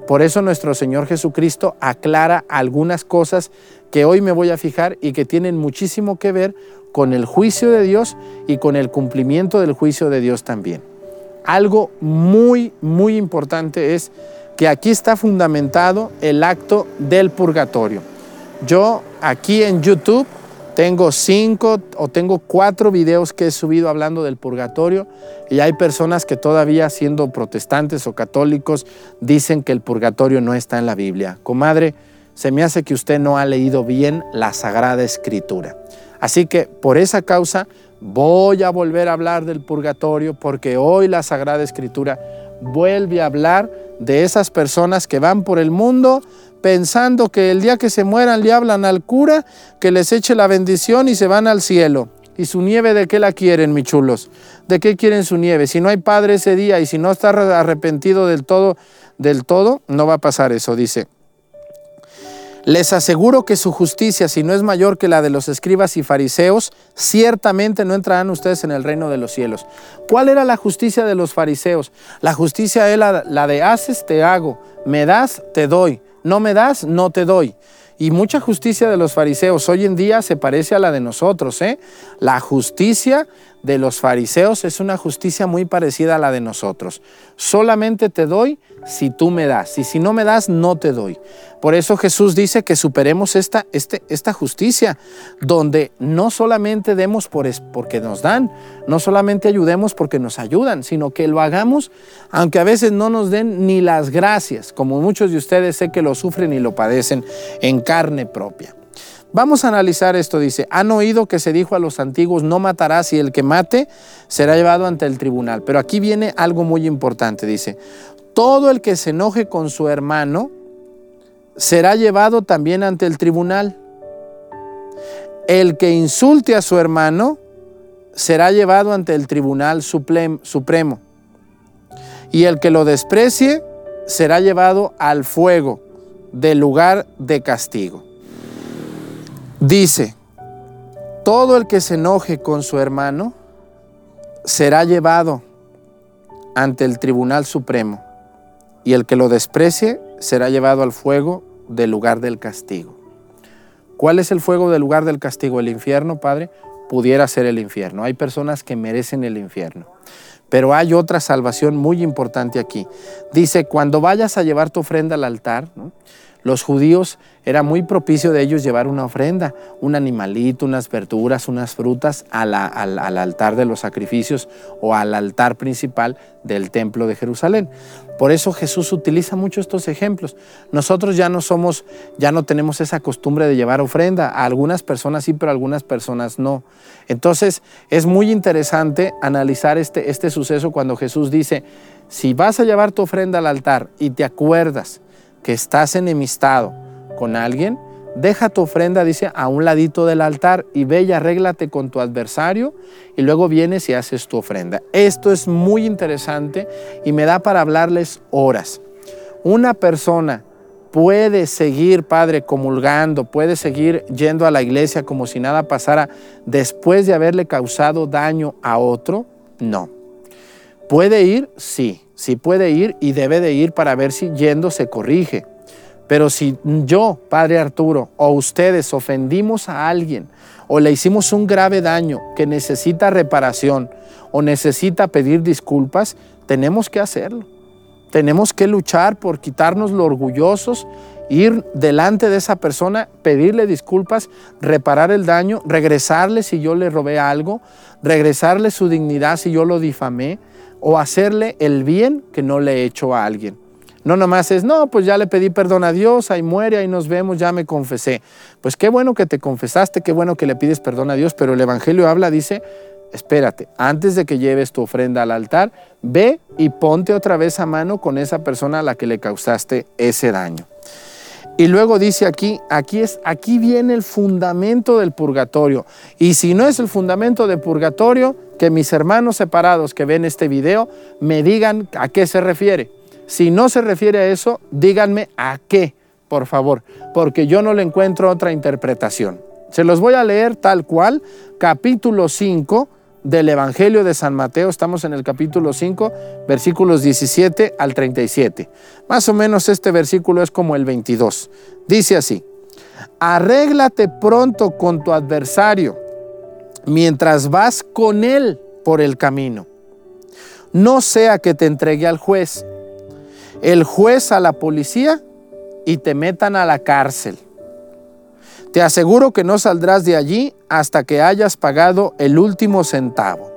Por 0.07 0.21
eso 0.21 0.41
nuestro 0.41 0.75
Señor 0.75 1.07
Jesucristo 1.07 1.75
aclara 1.79 2.45
algunas 2.47 3.03
cosas 3.03 3.51
que 3.91 4.05
hoy 4.05 4.21
me 4.21 4.31
voy 4.31 4.51
a 4.51 4.57
fijar 4.57 4.97
y 5.01 5.13
que 5.13 5.25
tienen 5.25 5.57
muchísimo 5.57 6.17
que 6.17 6.31
ver 6.31 6.55
con 6.91 7.11
el 7.13 7.25
juicio 7.25 7.71
de 7.71 7.81
Dios 7.81 8.15
y 8.47 8.57
con 8.57 8.75
el 8.75 8.91
cumplimiento 8.91 9.59
del 9.59 9.73
juicio 9.73 10.09
de 10.09 10.21
Dios 10.21 10.43
también. 10.43 10.81
Algo 11.43 11.91
muy, 12.01 12.71
muy 12.81 13.17
importante 13.17 13.95
es 13.95 14.11
que 14.57 14.67
aquí 14.67 14.91
está 14.91 15.15
fundamentado 15.15 16.11
el 16.21 16.43
acto 16.43 16.87
del 16.99 17.31
purgatorio. 17.31 18.01
Yo 18.65 19.01
aquí 19.25 19.63
en 19.63 19.81
YouTube 19.81 20.27
tengo 20.75 21.11
cinco 21.11 21.79
o 21.97 22.07
tengo 22.09 22.37
cuatro 22.37 22.91
videos 22.91 23.33
que 23.33 23.47
he 23.47 23.51
subido 23.51 23.89
hablando 23.89 24.23
del 24.23 24.37
purgatorio 24.37 25.07
y 25.49 25.61
hay 25.61 25.73
personas 25.73 26.25
que 26.25 26.37
todavía 26.37 26.89
siendo 26.89 27.31
protestantes 27.31 28.05
o 28.07 28.13
católicos 28.13 28.85
dicen 29.21 29.63
que 29.63 29.71
el 29.71 29.81
purgatorio 29.81 30.41
no 30.41 30.53
está 30.53 30.77
en 30.77 30.85
la 30.85 30.93
Biblia. 30.93 31.39
Comadre, 31.41 31.95
se 32.35 32.51
me 32.51 32.61
hace 32.61 32.83
que 32.83 32.93
usted 32.93 33.19
no 33.19 33.37
ha 33.37 33.45
leído 33.45 33.83
bien 33.83 34.23
la 34.33 34.53
Sagrada 34.53 35.01
Escritura. 35.01 35.75
Así 36.19 36.45
que 36.45 36.67
por 36.67 36.97
esa 36.97 37.21
causa 37.21 37.67
voy 38.01 38.61
a 38.61 38.69
volver 38.69 39.07
a 39.07 39.13
hablar 39.13 39.45
del 39.45 39.61
purgatorio 39.61 40.33
porque 40.35 40.77
hoy 40.77 41.07
la 41.07 41.23
Sagrada 41.23 41.63
Escritura 41.63 42.19
vuelve 42.65 43.21
a 43.21 43.27
hablar 43.27 43.71
de 43.99 44.23
esas 44.23 44.51
personas 44.51 45.07
que 45.07 45.19
van 45.19 45.43
por 45.43 45.59
el 45.59 45.71
mundo 45.71 46.21
pensando 46.61 47.29
que 47.29 47.51
el 47.51 47.61
día 47.61 47.77
que 47.77 47.89
se 47.89 48.03
mueran 48.03 48.41
le 48.41 48.51
hablan 48.51 48.85
al 48.85 49.03
cura 49.03 49.45
que 49.79 49.91
les 49.91 50.11
eche 50.11 50.35
la 50.35 50.47
bendición 50.47 51.07
y 51.07 51.15
se 51.15 51.27
van 51.27 51.47
al 51.47 51.61
cielo. 51.61 52.09
¿Y 52.37 52.45
su 52.45 52.61
nieve 52.61 52.93
de 52.93 53.07
qué 53.07 53.19
la 53.19 53.31
quieren, 53.31 53.73
mis 53.73 53.85
chulos? 53.85 54.29
¿De 54.67 54.79
qué 54.79 54.97
quieren 54.97 55.23
su 55.23 55.37
nieve? 55.37 55.67
Si 55.67 55.79
no 55.79 55.87
hay 55.87 55.97
padre 55.97 56.33
ese 56.33 56.55
día 56.55 56.79
y 56.81 56.85
si 56.85 56.97
no 56.97 57.11
está 57.11 57.29
arrepentido 57.29 58.27
del 58.27 58.43
todo, 58.43 58.77
del 59.17 59.45
todo, 59.45 59.83
no 59.87 60.05
va 60.05 60.15
a 60.15 60.17
pasar 60.17 60.51
eso, 60.51 60.75
dice. 60.75 61.07
Les 62.65 62.93
aseguro 62.93 63.45
que 63.45 63.55
su 63.55 63.71
justicia, 63.71 64.27
si 64.27 64.43
no 64.43 64.53
es 64.53 64.63
mayor 64.63 64.97
que 64.97 65.07
la 65.07 65.21
de 65.21 65.29
los 65.29 65.47
escribas 65.47 65.97
y 65.97 66.03
fariseos, 66.03 66.73
ciertamente 66.95 67.85
no 67.85 67.93
entrarán 67.93 68.29
ustedes 68.29 68.63
en 68.63 68.71
el 68.71 68.83
reino 68.83 69.09
de 69.09 69.17
los 69.17 69.31
cielos. 69.31 69.65
¿Cuál 70.09 70.29
era 70.29 70.43
la 70.43 70.57
justicia 70.57 71.05
de 71.05 71.15
los 71.15 71.33
fariseos? 71.33 71.91
La 72.21 72.33
justicia 72.33 72.89
era 72.89 73.23
la 73.23 73.47
de 73.47 73.61
haces, 73.61 74.05
te 74.05 74.23
hago, 74.23 74.59
me 74.85 75.05
das, 75.05 75.41
te 75.53 75.67
doy 75.67 76.01
no 76.25 76.39
me 76.39 76.55
das, 76.55 76.83
no 76.83 77.11
te 77.11 77.23
doy. 77.23 77.55
Y 77.97 78.11
mucha 78.11 78.41
justicia 78.41 78.89
de 78.89 78.97
los 78.97 79.13
fariseos 79.13 79.69
hoy 79.69 79.85
en 79.85 79.95
día 79.95 80.21
se 80.21 80.35
parece 80.35 80.75
a 80.75 80.79
la 80.79 80.91
de 80.91 80.99
nosotros. 80.99 81.61
¿eh? 81.61 81.79
La 82.19 82.39
justicia 82.39 83.27
de 83.65 83.77
los 83.79 83.99
fariseos 83.99 84.63
es 84.63 84.79
una 84.79 84.97
justicia 84.97 85.47
muy 85.47 85.65
parecida 85.65 86.15
a 86.15 86.19
la 86.19 86.31
de 86.31 86.41
nosotros. 86.41 87.01
Solamente 87.35 88.09
te 88.09 88.27
doy 88.27 88.59
si 88.85 89.09
tú 89.09 89.31
me 89.31 89.47
das. 89.47 89.77
Y 89.77 89.83
si 89.83 89.99
no 89.99 90.13
me 90.13 90.23
das, 90.23 90.49
no 90.49 90.75
te 90.75 90.91
doy. 90.91 91.17
Por 91.61 91.73
eso 91.73 91.97
Jesús 91.97 92.35
dice 92.35 92.63
que 92.63 92.75
superemos 92.75 93.35
esta, 93.35 93.65
este, 93.71 94.03
esta 94.07 94.33
justicia, 94.33 94.99
donde 95.41 95.91
no 95.97 96.29
solamente 96.29 96.93
demos 96.93 97.27
por 97.27 97.45
porque 97.71 98.01
nos 98.01 98.21
dan, 98.21 98.51
no 98.87 98.99
solamente 98.99 99.47
ayudemos 99.47 99.95
porque 99.95 100.19
nos 100.19 100.37
ayudan, 100.37 100.83
sino 100.83 101.11
que 101.11 101.27
lo 101.27 101.41
hagamos 101.41 101.91
aunque 102.31 102.59
a 102.59 102.63
veces 102.63 102.91
no 102.91 103.09
nos 103.09 103.31
den 103.31 103.65
ni 103.65 103.81
las 103.81 104.09
gracias, 104.09 104.73
como 104.73 105.01
muchos 105.01 105.31
de 105.31 105.37
ustedes 105.37 105.77
sé 105.77 105.91
que 105.91 106.01
lo 106.01 106.15
sufren 106.15 106.53
y 106.53 106.59
lo 106.59 106.75
padecen 106.75 107.23
en 107.61 107.81
carne 107.81 108.25
propia. 108.25 108.75
Vamos 109.35 109.65
a 109.65 109.67
analizar 109.67 110.15
esto, 110.15 110.39
dice, 110.39 110.65
han 110.69 110.89
oído 110.91 111.25
que 111.25 111.39
se 111.39 111.51
dijo 111.51 111.75
a 111.75 111.79
los 111.79 111.99
antiguos, 111.99 112.41
no 112.41 112.57
matarás 112.59 113.11
y 113.11 113.19
el 113.19 113.33
que 113.33 113.43
mate 113.43 113.89
será 114.29 114.55
llevado 114.55 114.85
ante 114.85 115.05
el 115.05 115.17
tribunal. 115.17 115.61
Pero 115.63 115.77
aquí 115.77 115.99
viene 115.99 116.33
algo 116.37 116.63
muy 116.63 116.87
importante, 116.87 117.45
dice, 117.45 117.77
todo 118.33 118.71
el 118.71 118.79
que 118.79 118.95
se 118.95 119.09
enoje 119.09 119.47
con 119.47 119.69
su 119.69 119.89
hermano 119.89 120.51
será 121.57 121.95
llevado 121.97 122.43
también 122.43 122.81
ante 122.81 123.07
el 123.07 123.17
tribunal. 123.17 123.75
El 125.49 125.75
que 125.75 125.91
insulte 125.91 126.55
a 126.55 126.61
su 126.61 126.79
hermano 126.79 127.37
será 128.13 128.53
llevado 128.53 128.93
ante 128.93 129.15
el 129.15 129.27
tribunal 129.27 129.81
supremo. 129.83 131.01
Y 132.31 132.45
el 132.45 132.61
que 132.61 132.69
lo 132.69 132.85
desprecie 132.85 133.61
será 134.07 134.39
llevado 134.39 134.93
al 134.97 135.25
fuego 135.25 135.81
del 136.31 136.57
lugar 136.59 137.05
de 137.17 137.41
castigo. 137.41 138.04
Dice, 139.59 140.15
todo 141.23 141.57
el 141.57 141.65
que 141.65 141.81
se 141.81 141.95
enoje 141.95 142.39
con 142.39 142.61
su 142.61 142.77
hermano 142.77 143.33
será 144.43 144.83
llevado 144.83 145.41
ante 146.55 146.85
el 146.85 146.99
Tribunal 146.99 147.45
Supremo 147.45 148.03
y 148.83 148.93
el 148.93 149.05
que 149.05 149.15
lo 149.15 149.29
desprecie 149.29 149.99
será 150.19 150.49
llevado 150.49 150.83
al 150.83 150.91
fuego 150.91 151.43
del 151.69 151.89
lugar 151.89 152.19
del 152.19 152.37
castigo. 152.37 152.95
¿Cuál 153.97 154.19
es 154.19 154.31
el 154.31 154.41
fuego 154.41 154.69
del 154.69 154.81
lugar 154.81 155.05
del 155.05 155.19
castigo? 155.19 155.59
El 155.59 155.69
infierno, 155.69 156.19
Padre, 156.19 156.49
pudiera 156.89 157.27
ser 157.27 157.45
el 157.45 157.57
infierno. 157.57 158.03
Hay 158.03 158.13
personas 158.13 158.63
que 158.63 158.75
merecen 158.75 159.23
el 159.23 159.37
infierno. 159.37 159.87
Pero 160.49 160.73
hay 160.73 160.93
otra 160.93 161.19
salvación 161.19 161.75
muy 161.75 162.03
importante 162.03 162.59
aquí. 162.59 162.85
Dice, 163.33 163.65
cuando 163.65 164.01
vayas 164.01 164.37
a 164.37 164.43
llevar 164.43 164.69
tu 164.69 164.81
ofrenda 164.81 165.15
al 165.15 165.23
altar, 165.23 165.69
los 166.45 166.61
judíos 166.61 167.17
era 167.43 167.63
muy 167.63 167.81
propicio 167.81 168.31
de 168.31 168.39
ellos 168.43 168.61
llevar 168.61 168.85
una 168.85 169.03
ofrenda, 169.03 169.55
un 169.81 169.95
animalito, 169.95 170.67
unas 170.67 170.89
verduras, 170.89 171.47
unas 171.47 171.73
frutas 171.73 172.23
al, 172.29 172.53
altar 172.53 173.55
de 173.55 173.65
los 173.65 173.79
sacrificios 173.79 174.47
o 174.79 174.93
al 174.93 175.15
altar 175.15 175.55
principal 175.57 176.19
del 176.43 176.69
templo 176.69 177.07
de 177.07 177.15
Jerusalén. 177.15 177.67
Por 178.19 178.31
eso 178.31 178.53
Jesús 178.53 178.93
utiliza 178.93 179.35
mucho 179.35 179.59
estos 179.59 179.87
ejemplos. 179.87 180.35
Nosotros 180.71 181.17
ya 181.17 181.29
no 181.29 181.41
somos, 181.41 181.83
ya 182.19 182.31
no 182.31 182.43
tenemos 182.43 182.79
esa 182.79 182.99
costumbre 182.99 183.47
de 183.47 183.55
llevar 183.55 183.81
ofrenda. 183.81 184.29
A 184.29 184.45
algunas 184.45 184.83
personas 184.83 185.23
sí, 185.23 185.33
pero 185.33 185.49
a 185.49 185.53
algunas 185.53 185.81
personas 185.81 186.37
no. 186.37 186.63
Entonces 187.07 187.63
es 187.89 188.05
muy 188.05 188.29
interesante 188.29 189.15
analizar 189.23 189.79
este, 189.79 190.11
este 190.11 190.29
suceso 190.29 190.69
cuando 190.69 190.95
Jesús 190.95 191.31
dice, 191.31 191.63
si 192.07 192.35
vas 192.35 192.59
a 192.59 192.65
llevar 192.65 192.91
tu 192.91 193.01
ofrenda 193.01 193.39
al 193.39 193.47
altar 193.47 193.89
y 193.97 194.11
te 194.11 194.23
acuerdas 194.23 195.01
que 195.45 195.53
estás 195.53 195.95
enemistado, 195.95 196.73
con 197.19 197.35
alguien, 197.35 197.77
deja 198.15 198.49
tu 198.49 198.61
ofrenda, 198.61 199.03
dice, 199.03 199.29
a 199.35 199.47
un 199.47 199.63
ladito 199.63 200.07
del 200.07 200.21
altar 200.21 200.65
y 200.73 200.85
ve 200.85 201.03
y 201.03 201.11
arréglate 201.11 201.69
con 201.69 201.91
tu 201.91 201.99
adversario 201.99 202.73
y 203.15 203.21
luego 203.21 203.47
vienes 203.47 203.87
y 203.87 203.93
haces 203.93 204.27
tu 204.27 204.37
ofrenda. 204.37 204.81
Esto 204.91 205.31
es 205.31 205.47
muy 205.47 205.85
interesante 205.85 206.67
y 207.05 207.11
me 207.11 207.25
da 207.25 207.37
para 207.37 207.61
hablarles 207.61 208.23
horas. 208.31 208.81
Una 209.43 209.75
persona 209.75 210.43
puede 210.89 211.45
seguir, 211.45 212.05
Padre, 212.05 212.41
comulgando, 212.41 213.25
puede 213.25 213.55
seguir 213.55 214.03
yendo 214.05 214.47
a 214.47 214.51
la 214.51 214.63
iglesia 214.63 215.03
como 215.03 215.27
si 215.27 215.39
nada 215.39 215.67
pasara 215.67 216.09
después 216.47 217.05
de 217.05 217.13
haberle 217.13 217.45
causado 217.45 218.07
daño 218.07 218.55
a 218.63 218.79
otro? 218.79 219.27
No. 219.59 219.89
¿Puede 220.87 221.23
ir? 221.23 221.49
Sí, 221.57 222.01
sí 222.13 222.35
puede 222.35 222.69
ir 222.69 222.95
y 222.99 223.13
debe 223.13 223.41
de 223.41 223.53
ir 223.53 223.71
para 223.71 223.95
ver 223.95 224.11
si 224.11 224.29
yendo 224.31 224.69
se 224.69 224.87
corrige. 224.87 225.45
Pero 226.07 226.29
si 226.29 226.57
yo, 226.63 227.19
Padre 227.29 227.57
Arturo, 227.57 228.09
o 228.17 228.29
ustedes 228.29 228.93
ofendimos 228.93 229.67
a 229.69 229.89
alguien 229.89 230.27
o 230.67 230.79
le 230.79 230.91
hicimos 230.91 231.33
un 231.33 231.47
grave 231.47 231.81
daño 231.81 232.21
que 232.35 232.45
necesita 232.45 233.09
reparación 233.09 233.89
o 234.31 234.41
necesita 234.41 235.07
pedir 235.07 235.41
disculpas, 235.41 236.15
tenemos 236.45 236.89
que 236.89 236.99
hacerlo. 236.99 237.45
Tenemos 238.11 238.53
que 238.53 238.67
luchar 238.67 239.17
por 239.17 239.39
quitarnos 239.39 239.91
lo 239.91 240.05
orgullosos, 240.05 240.87
ir 241.29 241.65
delante 241.73 242.29
de 242.29 242.37
esa 242.37 242.55
persona, 242.57 243.09
pedirle 243.23 243.65
disculpas, 243.65 244.29
reparar 244.61 245.09
el 245.11 245.25
daño, 245.25 245.63
regresarle 245.65 246.43
si 246.43 246.59
yo 246.61 246.75
le 246.75 246.91
robé 246.91 247.19
algo, 247.19 247.61
regresarle 248.03 248.69
su 248.69 248.87
dignidad 248.87 249.37
si 249.37 249.51
yo 249.51 249.65
lo 249.65 249.79
difamé 249.79 250.37
o 250.87 250.99
hacerle 250.99 251.55
el 251.59 251.83
bien 251.83 252.23
que 252.31 252.43
no 252.43 252.59
le 252.59 252.75
he 252.75 252.83
hecho 252.83 253.15
a 253.15 253.25
alguien. 253.25 253.57
No 254.03 254.17
nomás 254.17 254.51
es, 254.51 254.63
no, 254.63 254.85
pues 254.85 255.03
ya 255.03 255.17
le 255.17 255.25
pedí 255.25 255.49
perdón 255.49 255.83
a 255.83 255.91
Dios, 255.91 256.29
ahí 256.29 256.43
muere, 256.43 256.77
ahí 256.77 256.87
nos 256.87 257.07
vemos, 257.07 257.39
ya 257.39 257.51
me 257.51 257.65
confesé. 257.65 258.21
Pues 258.61 258.77
qué 258.77 258.89
bueno 258.89 259.15
que 259.15 259.25
te 259.25 259.39
confesaste, 259.39 260.01
qué 260.01 260.11
bueno 260.11 260.35
que 260.35 260.45
le 260.45 260.55
pides 260.55 260.79
perdón 260.79 261.09
a 261.09 261.15
Dios, 261.15 261.33
pero 261.33 261.53
el 261.53 261.61
Evangelio 261.61 262.07
habla, 262.07 262.29
dice, 262.29 262.61
espérate, 263.11 263.67
antes 263.79 264.13
de 264.13 264.25
que 264.25 264.37
lleves 264.37 264.71
tu 264.71 264.83
ofrenda 264.83 265.23
al 265.23 265.31
altar, 265.31 265.71
ve 266.03 266.39
y 266.55 266.69
ponte 266.69 267.15
otra 267.15 267.35
vez 267.35 267.59
a 267.59 267.65
mano 267.65 267.99
con 267.99 268.19
esa 268.19 268.43
persona 268.43 268.81
a 268.81 268.83
la 268.83 268.93
que 268.93 269.07
le 269.07 269.17
causaste 269.17 269.87
ese 269.97 270.31
daño. 270.31 270.67
Y 271.57 271.67
luego 271.67 271.99
dice 271.99 272.25
aquí, 272.25 272.59
aquí 272.69 272.99
es 272.99 273.19
aquí 273.23 273.59
viene 273.59 273.93
el 273.93 274.03
fundamento 274.03 274.99
del 274.99 275.13
purgatorio. 275.13 275.85
Y 276.19 276.33
si 276.33 276.53
no 276.53 276.67
es 276.67 276.79
el 276.79 276.89
fundamento 276.89 277.47
del 277.47 277.61
purgatorio, 277.61 278.35
que 278.59 278.69
mis 278.69 278.91
hermanos 278.91 279.37
separados 279.37 279.93
que 279.93 280.03
ven 280.03 280.25
este 280.25 280.49
video 280.49 280.89
me 281.21 281.43
digan 281.43 281.87
a 281.97 282.09
qué 282.09 282.27
se 282.27 282.41
refiere. 282.41 282.91
Si 283.27 283.51
no 283.51 283.69
se 283.69 283.81
refiere 283.81 284.19
a 284.19 284.27
eso, 284.27 284.59
díganme 284.71 285.29
a 285.37 285.59
qué, 285.67 285.95
por 286.27 286.45
favor, 286.45 286.83
porque 287.13 287.47
yo 287.47 287.61
no 287.61 287.73
le 287.73 287.83
encuentro 287.83 288.29
otra 288.29 288.51
interpretación. 288.51 289.39
Se 289.71 289.83
los 289.83 289.99
voy 289.99 290.13
a 290.13 290.23
leer 290.23 290.55
tal 290.55 290.85
cual, 290.85 291.23
capítulo 291.57 292.29
5 292.29 292.89
del 293.25 293.49
Evangelio 293.49 294.05
de 294.05 294.13
San 294.13 294.33
Mateo, 294.33 294.69
estamos 294.69 295.03
en 295.03 295.11
el 295.11 295.23
capítulo 295.23 295.73
5, 295.73 296.13
versículos 296.47 297.01
17 297.01 297.75
al 297.77 297.93
37. 297.93 298.69
Más 299.09 299.27
o 299.27 299.33
menos 299.33 299.67
este 299.67 299.91
versículo 299.91 300.41
es 300.41 300.51
como 300.51 300.77
el 300.77 300.85
22. 300.85 301.49
Dice 301.87 302.15
así, 302.15 302.41
arréglate 303.19 304.07
pronto 304.07 304.77
con 304.77 305.03
tu 305.03 305.11
adversario 305.11 305.97
mientras 306.85 307.49
vas 307.49 307.83
con 307.83 308.23
él 308.23 308.61
por 308.85 309.01
el 309.01 309.17
camino. 309.17 309.67
No 310.71 311.01
sea 311.01 311.39
que 311.39 311.53
te 311.53 311.65
entregue 311.65 312.07
al 312.07 312.17
juez 312.17 312.63
el 313.61 313.83
juez 313.83 314.31
a 314.31 314.39
la 314.39 314.53
policía 314.53 315.21
y 315.85 315.97
te 315.97 316.13
metan 316.13 316.55
a 316.55 316.65
la 316.65 316.79
cárcel. 316.79 317.37
Te 318.73 318.81
aseguro 318.81 319.31
que 319.31 319.43
no 319.43 319.57
saldrás 319.57 320.05
de 320.05 320.15
allí 320.15 320.53
hasta 320.69 321.03
que 321.03 321.21
hayas 321.21 321.57
pagado 321.57 322.13
el 322.17 322.37
último 322.37 322.83
centavo. 322.83 323.51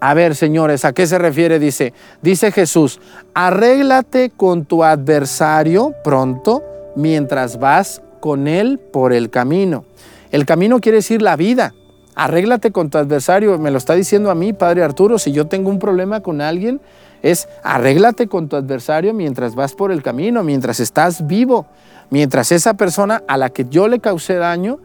A 0.00 0.12
ver, 0.12 0.34
señores, 0.34 0.84
¿a 0.84 0.92
qué 0.92 1.06
se 1.06 1.18
refiere? 1.18 1.58
Dice, 1.58 1.94
dice 2.20 2.52
Jesús, 2.52 3.00
arréglate 3.32 4.30
con 4.30 4.66
tu 4.66 4.84
adversario 4.84 5.94
pronto 6.04 6.62
mientras 6.94 7.58
vas 7.58 8.02
con 8.20 8.46
él 8.46 8.78
por 8.92 9.12
el 9.12 9.30
camino. 9.30 9.84
El 10.30 10.44
camino 10.46 10.80
quiere 10.80 10.96
decir 10.96 11.22
la 11.22 11.36
vida. 11.36 11.74
Arréglate 12.14 12.70
con 12.70 12.90
tu 12.90 12.98
adversario. 12.98 13.58
Me 13.58 13.70
lo 13.70 13.78
está 13.78 13.94
diciendo 13.94 14.30
a 14.30 14.34
mí, 14.34 14.52
Padre 14.52 14.82
Arturo, 14.82 15.18
si 15.18 15.32
yo 15.32 15.46
tengo 15.46 15.70
un 15.70 15.78
problema 15.78 16.20
con 16.20 16.40
alguien, 16.40 16.80
es 17.22 17.48
arréglate 17.62 18.28
con 18.28 18.48
tu 18.48 18.56
adversario 18.56 19.14
mientras 19.14 19.54
vas 19.54 19.72
por 19.72 19.90
el 19.90 20.02
camino, 20.02 20.44
mientras 20.44 20.80
estás 20.80 21.26
vivo, 21.26 21.66
mientras 22.10 22.52
esa 22.52 22.74
persona 22.74 23.22
a 23.26 23.36
la 23.36 23.50
que 23.50 23.66
yo 23.68 23.88
le 23.88 24.00
causé 24.00 24.34
daño 24.34 24.78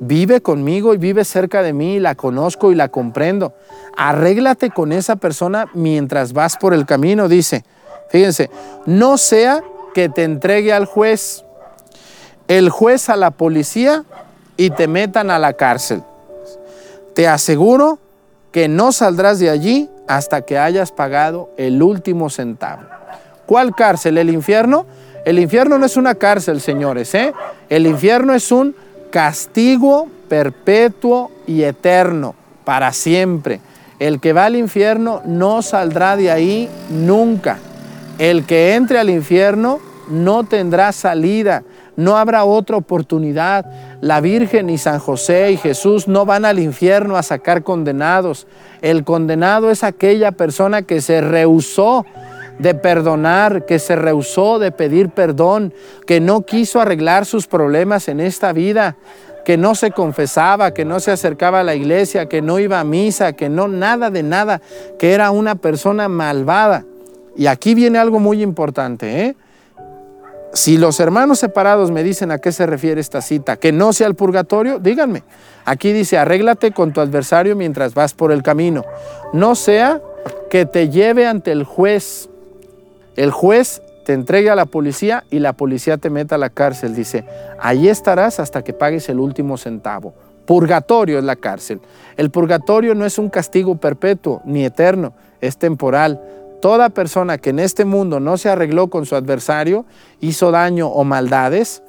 vive 0.00 0.40
conmigo 0.40 0.94
y 0.94 0.98
vive 0.98 1.24
cerca 1.24 1.62
de 1.62 1.72
mí 1.72 1.98
la 1.98 2.14
conozco 2.14 2.72
y 2.72 2.74
la 2.74 2.88
comprendo. 2.88 3.54
Arréglate 3.96 4.70
con 4.70 4.92
esa 4.92 5.16
persona 5.16 5.66
mientras 5.74 6.32
vas 6.32 6.56
por 6.56 6.74
el 6.74 6.86
camino, 6.86 7.28
dice. 7.28 7.64
Fíjense, 8.10 8.50
no 8.86 9.18
sea 9.18 9.62
que 9.94 10.08
te 10.08 10.24
entregue 10.24 10.72
al 10.72 10.86
juez, 10.86 11.44
el 12.46 12.70
juez 12.70 13.08
a 13.08 13.16
la 13.16 13.30
policía 13.30 14.04
y 14.56 14.70
te 14.70 14.88
metan 14.88 15.30
a 15.30 15.38
la 15.38 15.54
cárcel. 15.54 16.02
Te 17.14 17.26
aseguro 17.26 17.98
que 18.52 18.68
no 18.68 18.92
saldrás 18.92 19.38
de 19.38 19.50
allí 19.50 19.90
hasta 20.06 20.42
que 20.42 20.58
hayas 20.58 20.90
pagado 20.92 21.50
el 21.56 21.82
último 21.82 22.30
centavo. 22.30 22.82
¿Cuál 23.46 23.74
cárcel? 23.74 24.16
¿El 24.18 24.30
infierno? 24.30 24.86
El 25.28 25.38
infierno 25.38 25.76
no 25.76 25.84
es 25.84 25.98
una 25.98 26.14
cárcel, 26.14 26.58
señores. 26.58 27.14
¿eh? 27.14 27.34
El 27.68 27.86
infierno 27.86 28.32
es 28.32 28.50
un 28.50 28.74
castigo 29.10 30.08
perpetuo 30.26 31.30
y 31.46 31.64
eterno, 31.64 32.34
para 32.64 32.94
siempre. 32.94 33.60
El 33.98 34.20
que 34.20 34.32
va 34.32 34.46
al 34.46 34.56
infierno 34.56 35.20
no 35.26 35.60
saldrá 35.60 36.16
de 36.16 36.30
ahí 36.30 36.70
nunca. 36.88 37.58
El 38.18 38.46
que 38.46 38.74
entre 38.74 38.98
al 38.98 39.10
infierno 39.10 39.80
no 40.08 40.44
tendrá 40.44 40.92
salida, 40.92 41.62
no 41.94 42.16
habrá 42.16 42.44
otra 42.44 42.78
oportunidad. 42.78 43.66
La 44.00 44.22
Virgen 44.22 44.70
y 44.70 44.78
San 44.78 44.98
José 44.98 45.52
y 45.52 45.58
Jesús 45.58 46.08
no 46.08 46.24
van 46.24 46.46
al 46.46 46.58
infierno 46.58 47.18
a 47.18 47.22
sacar 47.22 47.62
condenados. 47.62 48.46
El 48.80 49.04
condenado 49.04 49.70
es 49.70 49.84
aquella 49.84 50.32
persona 50.32 50.80
que 50.80 51.02
se 51.02 51.20
rehusó 51.20 52.06
de 52.58 52.74
perdonar, 52.74 53.66
que 53.66 53.78
se 53.78 53.96
rehusó 53.96 54.58
de 54.58 54.72
pedir 54.72 55.10
perdón, 55.10 55.72
que 56.06 56.20
no 56.20 56.42
quiso 56.42 56.80
arreglar 56.80 57.24
sus 57.26 57.46
problemas 57.46 58.08
en 58.08 58.20
esta 58.20 58.52
vida, 58.52 58.96
que 59.44 59.56
no 59.56 59.74
se 59.74 59.92
confesaba, 59.92 60.74
que 60.74 60.84
no 60.84 61.00
se 61.00 61.10
acercaba 61.10 61.60
a 61.60 61.64
la 61.64 61.74
iglesia, 61.74 62.28
que 62.28 62.42
no 62.42 62.58
iba 62.58 62.80
a 62.80 62.84
misa, 62.84 63.32
que 63.32 63.48
no 63.48 63.66
nada 63.68 64.10
de 64.10 64.22
nada, 64.22 64.60
que 64.98 65.12
era 65.12 65.30
una 65.30 65.54
persona 65.54 66.08
malvada. 66.08 66.84
Y 67.36 67.46
aquí 67.46 67.74
viene 67.74 67.98
algo 67.98 68.20
muy 68.20 68.42
importante, 68.42 69.24
¿eh? 69.24 69.36
Si 70.52 70.78
los 70.78 70.98
hermanos 70.98 71.38
separados 71.38 71.90
me 71.90 72.02
dicen 72.02 72.30
a 72.30 72.38
qué 72.38 72.52
se 72.52 72.66
refiere 72.66 73.00
esta 73.00 73.20
cita, 73.20 73.58
que 73.58 73.70
no 73.70 73.92
sea 73.92 74.06
el 74.06 74.14
purgatorio, 74.14 74.78
díganme. 74.78 75.22
Aquí 75.64 75.92
dice, 75.92 76.16
arréglate 76.16 76.72
con 76.72 76.92
tu 76.92 77.00
adversario 77.00 77.54
mientras 77.54 77.94
vas 77.94 78.14
por 78.14 78.32
el 78.32 78.42
camino. 78.42 78.84
No 79.32 79.54
sea 79.54 80.00
que 80.48 80.64
te 80.64 80.88
lleve 80.88 81.26
ante 81.26 81.52
el 81.52 81.64
juez. 81.64 82.30
El 83.18 83.32
juez 83.32 83.82
te 84.04 84.12
entregue 84.12 84.48
a 84.48 84.54
la 84.54 84.64
policía 84.64 85.24
y 85.28 85.40
la 85.40 85.52
policía 85.52 85.96
te 85.96 86.08
meta 86.08 86.36
a 86.36 86.38
la 86.38 86.50
cárcel. 86.50 86.94
Dice, 86.94 87.24
ahí 87.58 87.88
estarás 87.88 88.38
hasta 88.38 88.62
que 88.62 88.72
pagues 88.72 89.08
el 89.08 89.18
último 89.18 89.56
centavo. 89.56 90.14
Purgatorio 90.46 91.18
es 91.18 91.24
la 91.24 91.34
cárcel. 91.34 91.80
El 92.16 92.30
purgatorio 92.30 92.94
no 92.94 93.04
es 93.04 93.18
un 93.18 93.28
castigo 93.28 93.74
perpetuo 93.74 94.40
ni 94.44 94.64
eterno, 94.64 95.14
es 95.40 95.58
temporal. 95.58 96.22
Toda 96.62 96.90
persona 96.90 97.38
que 97.38 97.50
en 97.50 97.58
este 97.58 97.84
mundo 97.84 98.20
no 98.20 98.36
se 98.36 98.50
arregló 98.50 98.86
con 98.86 99.04
su 99.04 99.16
adversario, 99.16 99.84
hizo 100.20 100.52
daño 100.52 100.86
o 100.86 101.02
maldades, 101.02 101.82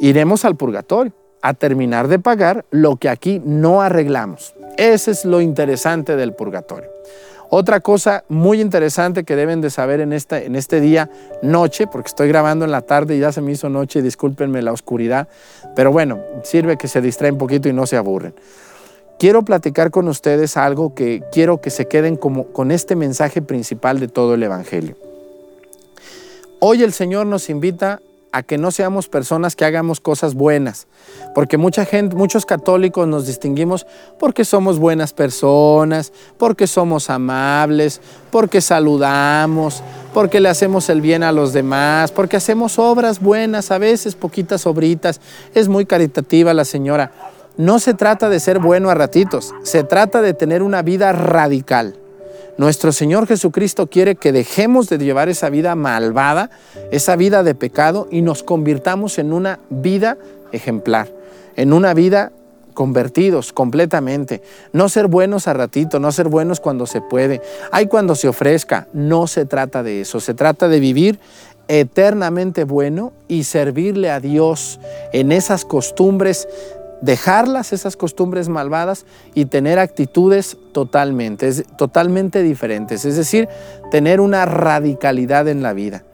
iremos 0.00 0.46
al 0.46 0.56
purgatorio 0.56 1.12
a 1.42 1.52
terminar 1.52 2.08
de 2.08 2.18
pagar 2.18 2.64
lo 2.70 2.96
que 2.96 3.10
aquí 3.10 3.42
no 3.44 3.82
arreglamos. 3.82 4.54
Ese 4.78 5.10
es 5.10 5.26
lo 5.26 5.42
interesante 5.42 6.16
del 6.16 6.32
purgatorio. 6.32 6.88
Otra 7.52 7.80
cosa 7.80 8.22
muy 8.28 8.60
interesante 8.60 9.24
que 9.24 9.34
deben 9.34 9.60
de 9.60 9.70
saber 9.70 10.00
en, 10.00 10.12
esta, 10.12 10.40
en 10.40 10.54
este 10.54 10.80
día, 10.80 11.10
noche, 11.42 11.88
porque 11.88 12.06
estoy 12.06 12.28
grabando 12.28 12.64
en 12.64 12.70
la 12.70 12.82
tarde 12.82 13.16
y 13.16 13.18
ya 13.18 13.32
se 13.32 13.40
me 13.40 13.50
hizo 13.50 13.68
noche, 13.68 14.02
discúlpenme 14.02 14.62
la 14.62 14.72
oscuridad, 14.72 15.26
pero 15.74 15.90
bueno, 15.90 16.20
sirve 16.44 16.76
que 16.76 16.86
se 16.86 17.00
distraen 17.00 17.34
un 17.34 17.38
poquito 17.38 17.68
y 17.68 17.72
no 17.72 17.86
se 17.86 17.96
aburren. 17.96 18.34
Quiero 19.18 19.44
platicar 19.44 19.90
con 19.90 20.06
ustedes 20.06 20.56
algo 20.56 20.94
que 20.94 21.24
quiero 21.32 21.60
que 21.60 21.70
se 21.70 21.88
queden 21.88 22.16
como, 22.16 22.46
con 22.46 22.70
este 22.70 22.94
mensaje 22.94 23.42
principal 23.42 23.98
de 23.98 24.06
todo 24.06 24.34
el 24.34 24.44
Evangelio. 24.44 24.94
Hoy 26.60 26.84
el 26.84 26.92
Señor 26.92 27.26
nos 27.26 27.50
invita 27.50 28.00
a 28.32 28.42
que 28.42 28.58
no 28.58 28.70
seamos 28.70 29.08
personas 29.08 29.56
que 29.56 29.64
hagamos 29.64 30.00
cosas 30.00 30.34
buenas, 30.34 30.86
porque 31.34 31.56
mucha 31.56 31.84
gente, 31.84 32.14
muchos 32.14 32.46
católicos 32.46 33.06
nos 33.08 33.26
distinguimos 33.26 33.86
porque 34.18 34.44
somos 34.44 34.78
buenas 34.78 35.12
personas, 35.12 36.12
porque 36.38 36.66
somos 36.66 37.10
amables, 37.10 38.00
porque 38.30 38.60
saludamos, 38.60 39.82
porque 40.14 40.40
le 40.40 40.48
hacemos 40.48 40.88
el 40.88 41.00
bien 41.00 41.22
a 41.22 41.32
los 41.32 41.52
demás, 41.52 42.12
porque 42.12 42.36
hacemos 42.36 42.78
obras 42.78 43.20
buenas, 43.20 43.70
a 43.70 43.78
veces 43.78 44.14
poquitas 44.14 44.66
obritas. 44.66 45.20
Es 45.54 45.68
muy 45.68 45.86
caritativa 45.86 46.54
la 46.54 46.64
señora. 46.64 47.12
No 47.56 47.78
se 47.78 47.94
trata 47.94 48.28
de 48.28 48.40
ser 48.40 48.58
bueno 48.58 48.90
a 48.90 48.94
ratitos, 48.94 49.54
se 49.64 49.82
trata 49.84 50.22
de 50.22 50.34
tener 50.34 50.62
una 50.62 50.82
vida 50.82 51.12
radical. 51.12 51.96
Nuestro 52.58 52.92
Señor 52.92 53.26
Jesucristo 53.26 53.86
quiere 53.86 54.16
que 54.16 54.32
dejemos 54.32 54.88
de 54.88 54.98
llevar 54.98 55.28
esa 55.28 55.50
vida 55.50 55.74
malvada, 55.74 56.50
esa 56.90 57.16
vida 57.16 57.42
de 57.42 57.54
pecado 57.54 58.08
y 58.10 58.22
nos 58.22 58.42
convirtamos 58.42 59.18
en 59.18 59.32
una 59.32 59.60
vida 59.70 60.18
ejemplar, 60.52 61.08
en 61.56 61.72
una 61.72 61.94
vida 61.94 62.32
convertidos 62.74 63.52
completamente. 63.52 64.42
No 64.72 64.88
ser 64.88 65.06
buenos 65.06 65.48
a 65.48 65.52
ratito, 65.52 66.00
no 66.00 66.12
ser 66.12 66.28
buenos 66.28 66.60
cuando 66.60 66.86
se 66.86 67.00
puede. 67.00 67.42
Hay 67.72 67.86
cuando 67.86 68.14
se 68.14 68.28
ofrezca. 68.28 68.88
No 68.92 69.26
se 69.26 69.44
trata 69.44 69.82
de 69.82 70.00
eso. 70.00 70.20
Se 70.20 70.34
trata 70.34 70.68
de 70.68 70.80
vivir 70.80 71.18
eternamente 71.68 72.64
bueno 72.64 73.12
y 73.28 73.44
servirle 73.44 74.10
a 74.10 74.18
Dios 74.18 74.80
en 75.12 75.30
esas 75.30 75.64
costumbres 75.64 76.48
dejarlas, 77.02 77.72
esas 77.72 77.96
costumbres 77.96 78.48
malvadas 78.48 79.06
y 79.34 79.46
tener 79.46 79.78
actitudes 79.78 80.56
totalmente, 80.72 81.62
totalmente 81.76 82.42
diferentes, 82.42 83.04
es 83.04 83.16
decir, 83.16 83.48
tener 83.90 84.20
una 84.20 84.46
radicalidad 84.46 85.48
en 85.48 85.62
la 85.62 85.72
vida. 85.72 86.04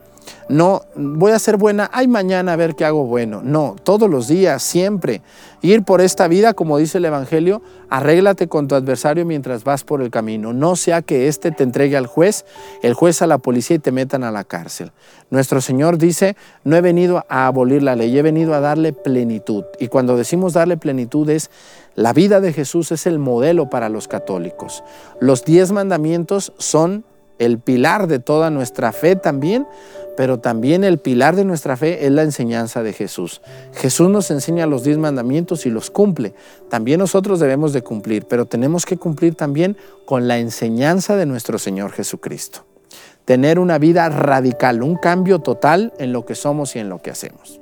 No, 0.49 0.83
voy 0.95 1.33
a 1.33 1.39
ser 1.39 1.57
buena, 1.57 1.91
ay 1.93 2.07
mañana 2.07 2.53
a 2.53 2.57
ver 2.57 2.75
qué 2.75 2.85
hago 2.85 3.05
bueno. 3.05 3.41
No, 3.43 3.77
todos 3.83 4.09
los 4.09 4.29
días, 4.29 4.63
siempre. 4.63 5.23
Ir 5.63 5.83
por 5.83 6.01
esta 6.01 6.29
vida, 6.29 6.55
como 6.55 6.79
dice 6.79 6.99
el 6.99 7.05
Evangelio, 7.05 7.63
arréglate 7.91 8.47
con 8.47 8.69
tu 8.69 8.75
adversario 8.75 9.25
mientras 9.25 9.65
vas 9.65 9.83
por 9.83 10.03
el 10.03 10.11
camino. 10.11 10.53
No 10.53 10.77
sea 10.77 11.03
que 11.03 11.29
éste 11.29 11.51
te 11.51 11.65
entregue 11.65 11.97
al 11.97 12.07
juez, 12.07 12.45
el 12.83 12.95
juez 12.95 13.23
a 13.23 13.27
la 13.27 13.39
policía 13.39 13.77
y 13.77 13.81
te 13.81 13.91
metan 13.91 14.23
a 14.23 14.31
la 14.31 14.45
cárcel. 14.45 14.93
Nuestro 15.31 15.61
Señor 15.61 15.99
dice, 15.99 16.37
no 16.63 16.77
he 16.77 16.81
venido 16.81 17.25
a 17.29 17.47
abolir 17.47 17.83
la 17.83 17.97
ley, 17.97 18.17
he 18.17 18.23
venido 18.23 18.55
a 18.55 18.61
darle 18.61 18.93
plenitud. 18.93 19.65
Y 19.81 19.89
cuando 19.89 20.17
decimos 20.17 20.53
darle 20.53 20.77
plenitud 20.77 21.29
es, 21.31 21.51
la 21.97 22.13
vida 22.13 22.41
de 22.41 22.53
Jesús 22.53 22.93
es 22.93 23.07
el 23.07 23.19
modelo 23.19 23.71
para 23.71 23.89
los 23.89 24.07
católicos. 24.07 24.85
Los 25.21 25.45
diez 25.45 25.73
mandamientos 25.73 26.53
son 26.59 27.05
el 27.39 27.59
pilar 27.59 28.07
de 28.07 28.19
toda 28.19 28.51
nuestra 28.51 28.93
fe 28.93 29.17
también, 29.17 29.67
pero 30.17 30.39
también 30.39 30.83
el 30.85 30.99
pilar 30.99 31.37
de 31.37 31.45
nuestra 31.45 31.77
fe 31.77 32.07
es 32.07 32.13
la 32.13 32.23
enseñanza 32.23 32.83
de 32.83 32.93
Jesús. 32.93 33.43
Jesús 33.75 34.09
nos 34.09 34.31
enseña 34.31 34.67
los 34.67 34.83
diez 34.85 34.99
mandamientos 34.99 35.67
y 35.67 35.71
los 35.71 35.91
cumple. 35.91 36.35
También 36.71 36.99
nosotros 36.99 37.39
debemos 37.39 37.73
de 37.73 37.83
cumplir, 37.83 38.27
pero 38.27 38.47
tenemos 38.47 38.87
que 38.87 38.97
cumplir 38.97 39.35
también 39.35 39.77
con 40.07 40.27
la 40.27 40.39
enseñanza 40.39 41.17
de 41.17 41.27
nuestro 41.27 41.59
Señor 41.59 41.93
Jesucristo. 41.93 42.65
Tener 43.25 43.59
una 43.59 43.79
vida 43.79 44.09
radical, 44.09 44.83
un 44.83 44.97
cambio 44.97 45.41
total 45.41 45.93
en 45.99 46.13
lo 46.13 46.25
que 46.25 46.35
somos 46.35 46.77
y 46.77 46.79
en 46.79 46.89
lo 46.89 47.03
que 47.03 47.11
hacemos. 47.11 47.61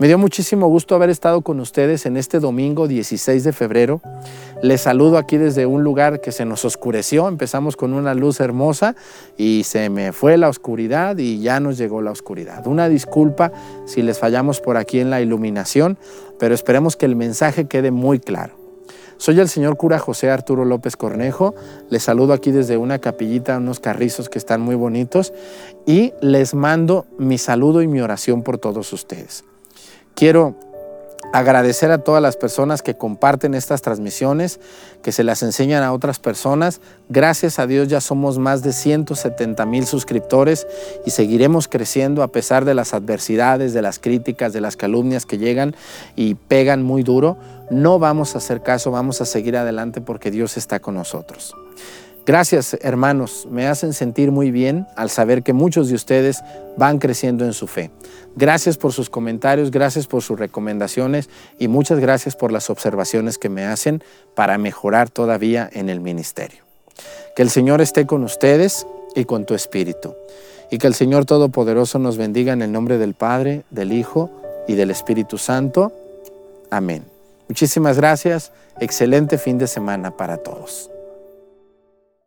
Me 0.00 0.06
dio 0.06 0.16
muchísimo 0.16 0.66
gusto 0.66 0.94
haber 0.94 1.10
estado 1.10 1.42
con 1.42 1.60
ustedes 1.60 2.06
en 2.06 2.16
este 2.16 2.40
domingo 2.40 2.88
16 2.88 3.44
de 3.44 3.52
febrero. 3.52 4.00
Les 4.62 4.80
saludo 4.80 5.18
aquí 5.18 5.36
desde 5.36 5.66
un 5.66 5.84
lugar 5.84 6.22
que 6.22 6.32
se 6.32 6.46
nos 6.46 6.64
oscureció. 6.64 7.28
Empezamos 7.28 7.76
con 7.76 7.92
una 7.92 8.14
luz 8.14 8.40
hermosa 8.40 8.96
y 9.36 9.64
se 9.64 9.90
me 9.90 10.12
fue 10.12 10.38
la 10.38 10.48
oscuridad 10.48 11.18
y 11.18 11.40
ya 11.40 11.60
nos 11.60 11.76
llegó 11.76 12.00
la 12.00 12.12
oscuridad. 12.12 12.66
Una 12.66 12.88
disculpa 12.88 13.52
si 13.84 14.00
les 14.00 14.18
fallamos 14.18 14.62
por 14.62 14.78
aquí 14.78 15.00
en 15.00 15.10
la 15.10 15.20
iluminación, 15.20 15.98
pero 16.38 16.54
esperemos 16.54 16.96
que 16.96 17.04
el 17.04 17.14
mensaje 17.14 17.66
quede 17.66 17.90
muy 17.90 18.20
claro. 18.20 18.54
Soy 19.18 19.38
el 19.38 19.50
señor 19.50 19.76
cura 19.76 19.98
José 19.98 20.30
Arturo 20.30 20.64
López 20.64 20.96
Cornejo. 20.96 21.54
Les 21.90 22.02
saludo 22.02 22.32
aquí 22.32 22.52
desde 22.52 22.78
una 22.78 23.00
capillita, 23.00 23.58
unos 23.58 23.80
carrizos 23.80 24.30
que 24.30 24.38
están 24.38 24.62
muy 24.62 24.76
bonitos 24.76 25.34
y 25.84 26.14
les 26.22 26.54
mando 26.54 27.04
mi 27.18 27.36
saludo 27.36 27.82
y 27.82 27.86
mi 27.86 28.00
oración 28.00 28.42
por 28.42 28.56
todos 28.56 28.94
ustedes. 28.94 29.44
Quiero 30.14 30.54
agradecer 31.32 31.90
a 31.90 31.98
todas 31.98 32.22
las 32.22 32.36
personas 32.36 32.82
que 32.82 32.96
comparten 32.96 33.54
estas 33.54 33.82
transmisiones, 33.82 34.58
que 35.02 35.12
se 35.12 35.24
las 35.24 35.42
enseñan 35.42 35.82
a 35.82 35.92
otras 35.92 36.18
personas. 36.18 36.80
Gracias 37.08 37.58
a 37.58 37.66
Dios 37.66 37.88
ya 37.88 38.00
somos 38.00 38.38
más 38.38 38.62
de 38.62 38.72
170 38.72 39.64
mil 39.66 39.86
suscriptores 39.86 40.66
y 41.06 41.10
seguiremos 41.10 41.68
creciendo 41.68 42.22
a 42.22 42.28
pesar 42.28 42.64
de 42.64 42.74
las 42.74 42.94
adversidades, 42.94 43.72
de 43.72 43.82
las 43.82 43.98
críticas, 43.98 44.52
de 44.52 44.60
las 44.60 44.76
calumnias 44.76 45.26
que 45.26 45.38
llegan 45.38 45.74
y 46.16 46.34
pegan 46.34 46.82
muy 46.82 47.02
duro. 47.02 47.36
No 47.70 47.98
vamos 47.98 48.34
a 48.34 48.38
hacer 48.38 48.62
caso, 48.62 48.90
vamos 48.90 49.20
a 49.20 49.26
seguir 49.26 49.56
adelante 49.56 50.00
porque 50.00 50.30
Dios 50.30 50.56
está 50.56 50.80
con 50.80 50.94
nosotros. 50.96 51.54
Gracias 52.26 52.76
hermanos, 52.82 53.48
me 53.50 53.66
hacen 53.66 53.92
sentir 53.92 54.30
muy 54.30 54.50
bien 54.50 54.86
al 54.96 55.10
saber 55.10 55.42
que 55.42 55.52
muchos 55.52 55.88
de 55.88 55.94
ustedes 55.94 56.42
van 56.76 56.98
creciendo 56.98 57.44
en 57.44 57.52
su 57.52 57.66
fe. 57.66 57.90
Gracias 58.36 58.76
por 58.76 58.92
sus 58.92 59.10
comentarios, 59.10 59.70
gracias 59.70 60.06
por 60.06 60.22
sus 60.22 60.38
recomendaciones 60.38 61.28
y 61.58 61.68
muchas 61.68 61.98
gracias 61.98 62.36
por 62.36 62.52
las 62.52 62.70
observaciones 62.70 63.38
que 63.38 63.48
me 63.48 63.64
hacen 63.64 64.02
para 64.34 64.58
mejorar 64.58 65.10
todavía 65.10 65.68
en 65.72 65.88
el 65.88 66.00
ministerio. 66.00 66.62
Que 67.34 67.42
el 67.42 67.50
Señor 67.50 67.80
esté 67.80 68.06
con 68.06 68.22
ustedes 68.22 68.86
y 69.14 69.24
con 69.24 69.46
tu 69.46 69.54
espíritu. 69.54 70.14
Y 70.70 70.78
que 70.78 70.86
el 70.86 70.94
Señor 70.94 71.24
Todopoderoso 71.24 71.98
nos 71.98 72.16
bendiga 72.16 72.52
en 72.52 72.62
el 72.62 72.70
nombre 72.70 72.98
del 72.98 73.14
Padre, 73.14 73.64
del 73.70 73.92
Hijo 73.92 74.30
y 74.68 74.74
del 74.74 74.90
Espíritu 74.90 75.36
Santo. 75.38 75.92
Amén. 76.70 77.04
Muchísimas 77.48 77.96
gracias. 77.96 78.52
Excelente 78.78 79.36
fin 79.38 79.58
de 79.58 79.66
semana 79.66 80.16
para 80.16 80.36
todos. 80.36 80.90